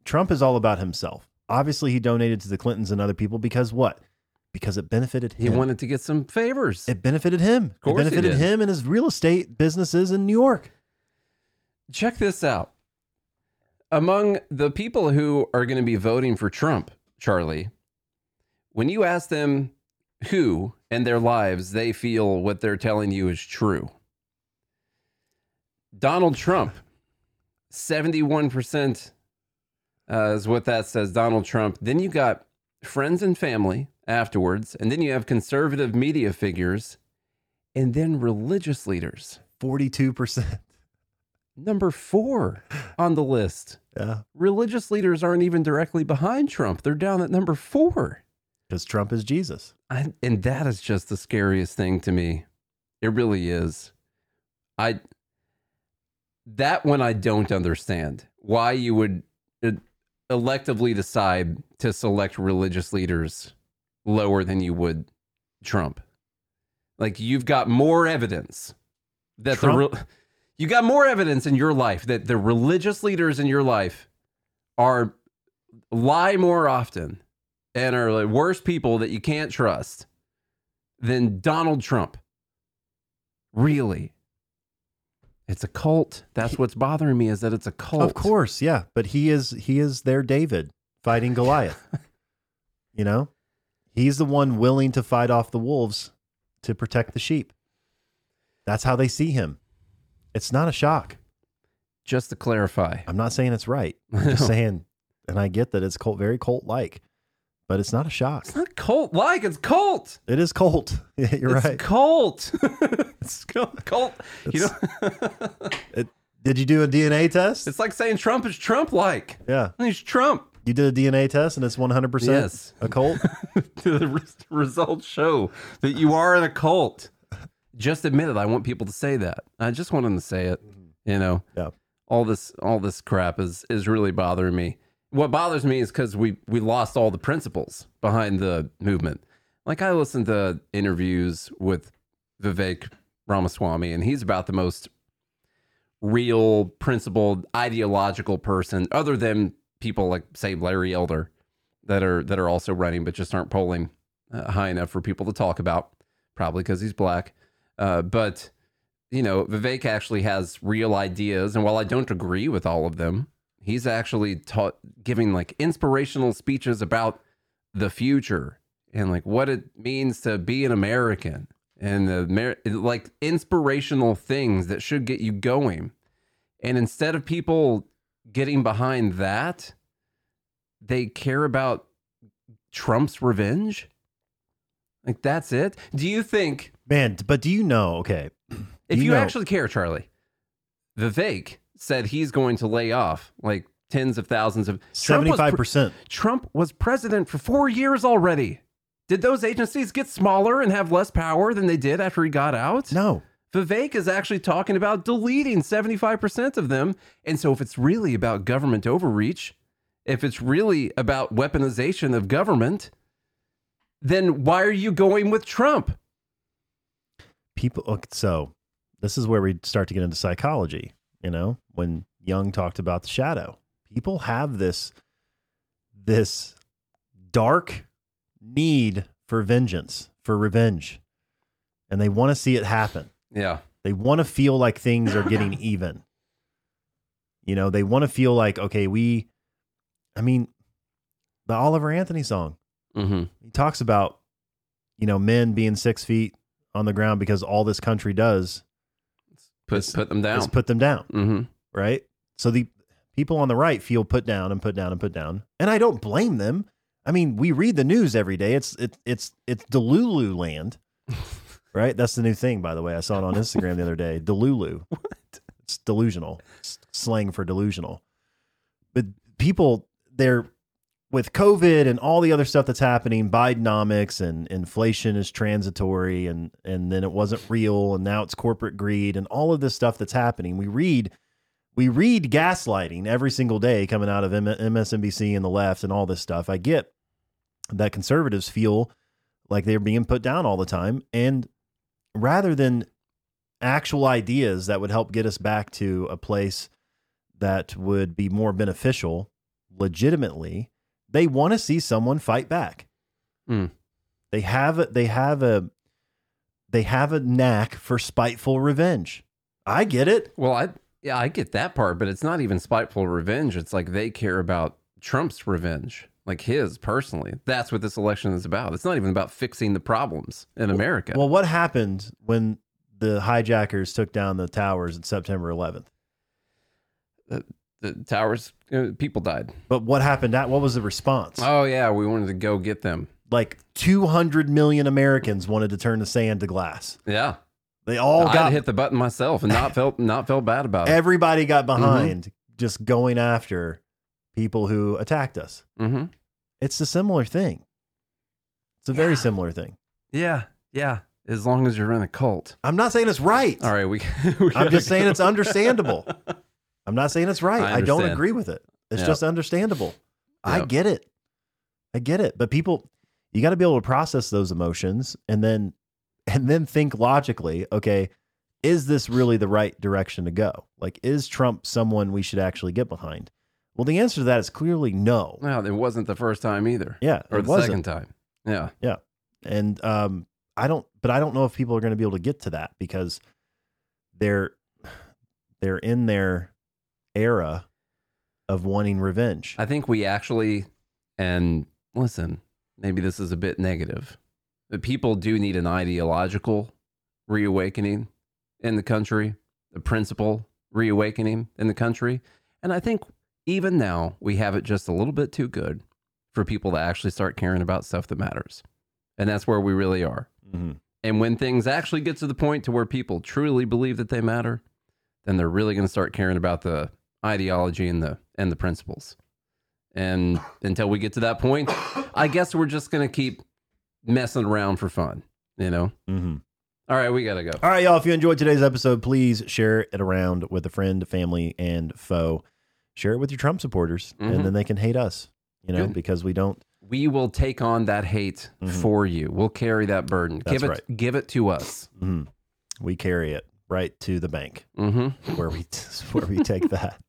[0.04, 1.28] Trump is all about himself.
[1.48, 3.98] Obviously, he donated to the Clintons and other people because what?
[4.58, 5.42] Because it benefited him.
[5.42, 6.88] He wanted to get some favors.
[6.88, 7.74] it benefited him.
[7.82, 10.70] course it benefited him and his real estate businesses in New York.
[11.92, 12.72] Check this out.
[13.92, 16.90] Among the people who are going to be voting for Trump,
[17.20, 17.68] Charlie,
[18.72, 19.72] when you ask them
[20.30, 23.90] who in their lives they feel what they're telling you is true,
[25.98, 26.72] Donald Trump,
[27.70, 29.10] 71%
[30.10, 31.76] uh, is what that says, Donald Trump.
[31.82, 32.45] Then you got
[32.82, 36.98] friends and family afterwards, and then you have conservative media figures,
[37.74, 39.40] and then religious leaders.
[39.60, 40.60] Forty-two percent.
[41.56, 42.64] Number four
[42.98, 43.78] on the list.
[43.96, 46.82] Yeah, Religious leaders aren't even directly behind Trump.
[46.82, 48.24] They're down at number four.
[48.68, 49.72] because Trump is Jesus.
[49.88, 52.44] I, and that is just the scariest thing to me.
[53.00, 53.92] It really is.
[54.76, 55.00] I
[56.44, 59.22] that one I don't understand why you would
[60.30, 63.52] electively decide to select religious leaders
[64.04, 65.10] lower than you would
[65.64, 66.00] Trump.
[66.98, 68.74] Like you've got more evidence
[69.38, 69.92] that Trump?
[69.92, 70.04] the re-
[70.58, 74.08] you got more evidence in your life that the religious leaders in your life
[74.78, 75.14] are
[75.90, 77.22] lie more often
[77.74, 80.06] and are like worse people that you can't trust
[80.98, 82.16] than Donald Trump.
[83.52, 84.12] Really?
[85.48, 86.24] It's a cult.
[86.34, 88.02] That's what's bothering me is that it's a cult.
[88.02, 88.84] Of course, yeah.
[88.94, 90.70] But he is he is their David
[91.04, 91.86] fighting Goliath.
[92.94, 93.28] you know?
[93.92, 96.12] He's the one willing to fight off the wolves
[96.62, 97.52] to protect the sheep.
[98.66, 99.58] That's how they see him.
[100.34, 101.16] It's not a shock.
[102.04, 102.98] Just to clarify.
[103.06, 103.96] I'm not saying it's right.
[104.12, 104.84] I'm just saying,
[105.28, 107.00] and I get that it's cult, very cult like,
[107.68, 108.44] but it's not a shock.
[108.46, 110.18] It's not cult like, it's cult.
[110.26, 110.96] It is cult.
[111.16, 111.78] Yeah, You're it's right.
[111.78, 112.50] cult.
[113.20, 113.84] it's cult.
[113.84, 114.12] cult.
[114.52, 115.08] You know,
[115.94, 116.08] It,
[116.42, 117.66] did you do a DNA test?
[117.66, 119.38] it's like saying Trump is Trump like.
[119.48, 119.70] yeah.
[119.78, 120.46] He's Trump.
[120.64, 122.74] You did a DNA test and it's 100% Yes.
[122.80, 123.18] a cult?
[123.82, 125.50] the re- results show
[125.80, 127.10] that you are in a cult.
[127.76, 128.36] Just admit it.
[128.36, 129.38] I want people to say that.
[129.60, 130.60] I just want them to say it.
[130.66, 131.10] Mm-hmm.
[131.12, 131.42] You know.
[131.56, 131.68] Yeah.
[132.08, 134.78] All this, all this crap is is really bothering me.
[135.10, 139.22] What bothers me is because we we lost all the principles behind the movement.
[139.64, 141.90] Like I listened to interviews with
[142.42, 142.92] Vivek
[143.26, 144.88] Ramaswamy, and he's about the most
[146.00, 151.30] real, principled, ideological person, other than people like say Larry Elder,
[151.84, 153.90] that are that are also running, but just aren't polling
[154.32, 155.90] uh, high enough for people to talk about.
[156.34, 157.34] Probably because he's black.
[157.78, 158.50] Uh, but
[159.10, 162.96] you know, Vivek actually has real ideas, and while I don't agree with all of
[162.96, 163.28] them,
[163.66, 167.20] he's actually taught giving like inspirational speeches about
[167.74, 168.60] the future
[168.94, 171.48] and like what it means to be an American.
[171.78, 175.90] and the like inspirational things that should get you going.
[176.62, 177.86] And instead of people
[178.32, 179.74] getting behind that,
[180.80, 181.86] they care about
[182.72, 183.90] Trump's revenge.
[185.04, 185.76] Like that's it.
[185.94, 187.96] Do you think Man, but do you know?
[187.96, 188.30] Okay,
[188.88, 190.08] if Do you, know- actually care, Charlie,
[190.98, 195.52] Vivek said he's going to lay off like tens of thousands of Trump was seventy-five
[195.52, 195.94] pre- percent.
[196.08, 198.60] Trump was president for four years already.
[199.08, 202.54] Did those agencies get smaller and have less power than they did after he got
[202.54, 202.92] out?
[202.92, 203.22] No,
[203.52, 206.96] Vivek is actually talking about deleting 75% of them.
[207.24, 209.54] And so, if it's really about government overreach,
[210.04, 212.90] if it's really about weaponization of government,
[214.02, 215.96] then why are you going with Trump?
[217.56, 218.00] people.
[218.12, 218.52] So
[219.00, 220.92] this is where we start to get into psychology.
[221.26, 223.58] You know, when Jung talked about the shadow,
[223.92, 224.92] people have this
[226.04, 226.54] this
[227.32, 227.84] dark
[228.40, 231.00] need for vengeance, for revenge,
[231.90, 233.10] and they want to see it happen.
[233.32, 233.58] Yeah.
[233.82, 236.04] They want to feel like things are getting even.
[237.44, 239.26] You know, they want to feel like, okay, we,
[240.14, 240.46] I mean,
[241.46, 242.56] the Oliver Anthony song,
[242.96, 243.24] Mm-hmm.
[243.42, 244.20] he talks about,
[244.96, 246.36] you know, men being six feet
[246.72, 248.62] on the ground because all this country does
[249.68, 250.38] Put, It's- put them down.
[250.38, 251.42] is put them down, mm-hmm.
[251.72, 252.04] right?
[252.38, 252.68] So the
[253.16, 255.42] people on the right feel put down and put down and put down.
[255.58, 256.66] And I don't blame them.
[257.04, 258.54] I mean, we read the news every day.
[258.54, 260.78] It's it, it's it's Delulu land.
[261.74, 261.94] Right?
[261.94, 262.94] That's the new thing, by the way.
[262.94, 264.18] I saw it on Instagram the other day.
[264.18, 264.86] Delulu.
[264.88, 265.40] What?
[265.62, 266.40] It's delusional.
[266.60, 268.00] It's slang for delusional.
[268.94, 269.04] But
[269.36, 270.46] people, they're
[271.10, 276.50] with COVID and all the other stuff that's happening, Bidenomics and inflation is transitory and
[276.64, 279.98] and then it wasn't real and now it's corporate greed and all of this stuff
[279.98, 280.56] that's happening.
[280.56, 281.10] We read
[281.76, 285.92] we read gaslighting every single day coming out of M- MSNBC and the left and
[285.92, 286.48] all this stuff.
[286.48, 286.92] I get
[287.70, 288.90] that conservatives feel
[289.48, 291.48] like they're being put down all the time and
[292.14, 292.84] rather than
[293.60, 296.68] actual ideas that would help get us back to a place
[297.38, 299.30] that would be more beneficial
[299.78, 300.70] legitimately
[301.16, 302.86] they want to see someone fight back
[303.48, 303.70] Mm.
[304.32, 305.70] they have a, they have a
[306.70, 309.24] they have a knack for spiteful revenge
[309.64, 310.68] i get it Well, I
[311.02, 313.56] yeah, I get that part, but it's not even spiteful revenge.
[313.56, 317.34] It's like they care about Trump's revenge, like his personally.
[317.44, 318.72] That's what this election is about.
[318.74, 321.12] It's not even about fixing the problems in America.
[321.16, 322.58] well what happened when
[322.98, 325.84] the hijackers took down the towers on september 11th
[327.80, 329.52] the towers, uh, people died.
[329.68, 332.82] but what happened at what was the response Oh yeah, we wanted to go get
[332.82, 333.08] them.
[333.30, 337.36] like 200 million americans wanted to turn the sand to glass Yeah,
[337.84, 340.88] they all I got hit the button myself and not felt not felt bad about
[340.88, 340.92] it.
[340.92, 341.80] everybody got Mm-hmm.
[341.82, 343.80] behind just going after
[344.34, 345.64] people who attacked us.
[345.78, 346.04] hmm
[346.60, 347.64] It's a similar thing.
[348.80, 349.76] It's a very similar thing.
[350.12, 351.00] Yeah, yeah.
[351.28, 352.56] As long as you're in a cult.
[352.62, 353.58] I'm not saying it's right.
[353.62, 354.00] All right, we.
[354.40, 356.06] we I'm just saying it's understandable.
[356.86, 357.62] I'm not saying it's right.
[357.62, 358.62] I I, don't agree with it.
[358.90, 359.06] It's Yep.
[359.08, 359.94] just understandable.
[360.44, 361.04] I get it.
[361.94, 362.38] I get it.
[362.38, 362.88] But people
[363.32, 365.72] you got to be able to process those emotions and then
[366.26, 368.08] and then think logically, okay,
[368.62, 370.66] is this really the right direction to go?
[370.78, 373.30] Like is Trump someone we should actually get behind?
[373.76, 375.38] Well, the answer to that is clearly no.
[375.42, 377.66] No, it wasn't the first time either, Yeah, or the wasn't.
[377.66, 378.14] second time.
[378.46, 378.96] Yeah, yeah,
[379.44, 380.26] and um
[380.56, 382.40] i don't but i don't know if people are going to be able to get
[382.42, 383.20] to that because
[384.18, 384.52] they're
[385.60, 386.52] they're in their
[387.16, 387.66] era
[388.48, 390.66] of wanting revenge I think we actually,
[391.18, 392.40] and listen,
[392.78, 394.18] maybe this is a bit negative,
[394.70, 396.72] but people do need an ideological
[397.26, 398.08] reawakening
[398.60, 399.34] in the country,
[399.72, 402.20] the principle reawakening in the country.
[402.62, 403.02] And I think
[403.46, 405.80] even now we have it just a little bit too good
[406.34, 408.62] for people to actually start caring about stuff that matters.
[409.18, 410.28] And that's where we really are.
[410.54, 410.80] Mhm.
[411.02, 414.20] And when things actually get to the point to where people truly believe that they
[414.20, 414.62] matter,
[415.24, 416.90] then they're really going to start caring about the
[417.26, 419.16] ideology and the and the principles.
[419.94, 421.70] And until we get to that point,
[422.14, 423.42] I guess we're just going to keep
[424.04, 425.22] messing around for fun,
[425.56, 425.92] you know.
[426.08, 426.42] Mhm.
[426.88, 427.50] All right, we got to go.
[427.62, 431.06] all right y'all if you enjoyed today's episode please share it around with a friend
[431.08, 432.44] family and foe
[432.94, 434.34] share it with your trump supporters Mhm.
[434.36, 435.28] and then they can hate us
[435.66, 435.94] you know Good.
[435.94, 438.70] because we don't We will take on that hate Mhm.
[438.70, 439.28] for you.
[439.32, 440.40] We'll carry that burden.
[440.44, 440.96] That's give it right.
[440.96, 441.88] give it to us.
[442.00, 442.28] mhm.
[442.80, 445.14] we carry it right to the bank Mhm.
[445.36, 445.64] where we
[446.12, 447.00] where we take that.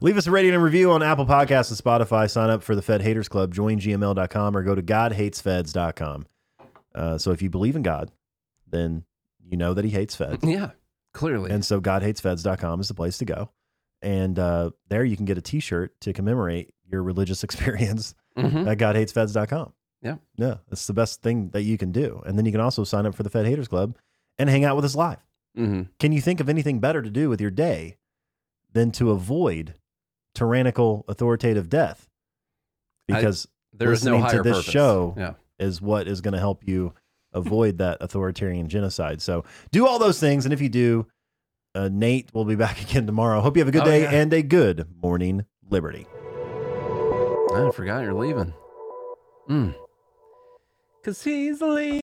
[0.00, 2.30] Leave us a rating and review on Apple Podcasts and Spotify.
[2.30, 3.52] Sign up for the Fed Haters Club.
[3.54, 6.26] Join gml.com or go to godhatesfeds.com.
[6.94, 8.10] Uh, so if you believe in God,
[8.68, 9.04] then
[9.44, 10.42] you know that he hates feds.
[10.44, 10.70] Yeah.
[11.12, 11.50] Clearly.
[11.50, 13.50] and so godhatesfeds.com is the place to go.
[14.00, 18.66] And uh, there you can get a t-shirt to commemorate your religious experience Mhm.
[18.70, 19.72] at godhatesfeds.com.
[20.02, 20.16] Yeah.
[20.36, 22.22] Yeah, it's the best thing that you can do.
[22.24, 23.96] And then you can also sign up for the Fed Haters Club
[24.38, 25.18] and hang out with us live.
[25.54, 27.96] hmm Can you think of anything better to do with your day
[28.72, 29.74] than to avoid
[30.34, 32.08] tyrannical authoritative death?
[33.10, 34.72] I- Because There is no Listening to this purpose.
[34.72, 35.14] show.
[35.16, 35.34] Yeah.
[35.58, 36.94] is what is going to help you
[37.34, 39.20] avoid that authoritarian genocide.
[39.20, 40.44] So do all those things.
[40.46, 41.06] And if you do,
[41.74, 43.40] uh, Nate will be back again tomorrow.
[43.40, 44.10] Hope you have a good Oh, day yeah.
[44.10, 46.06] and a good morning, Liberty.
[47.54, 48.52] I forgot you're leaving.
[49.48, 49.74] Mm.
[51.04, 52.00] Cause he's leaving.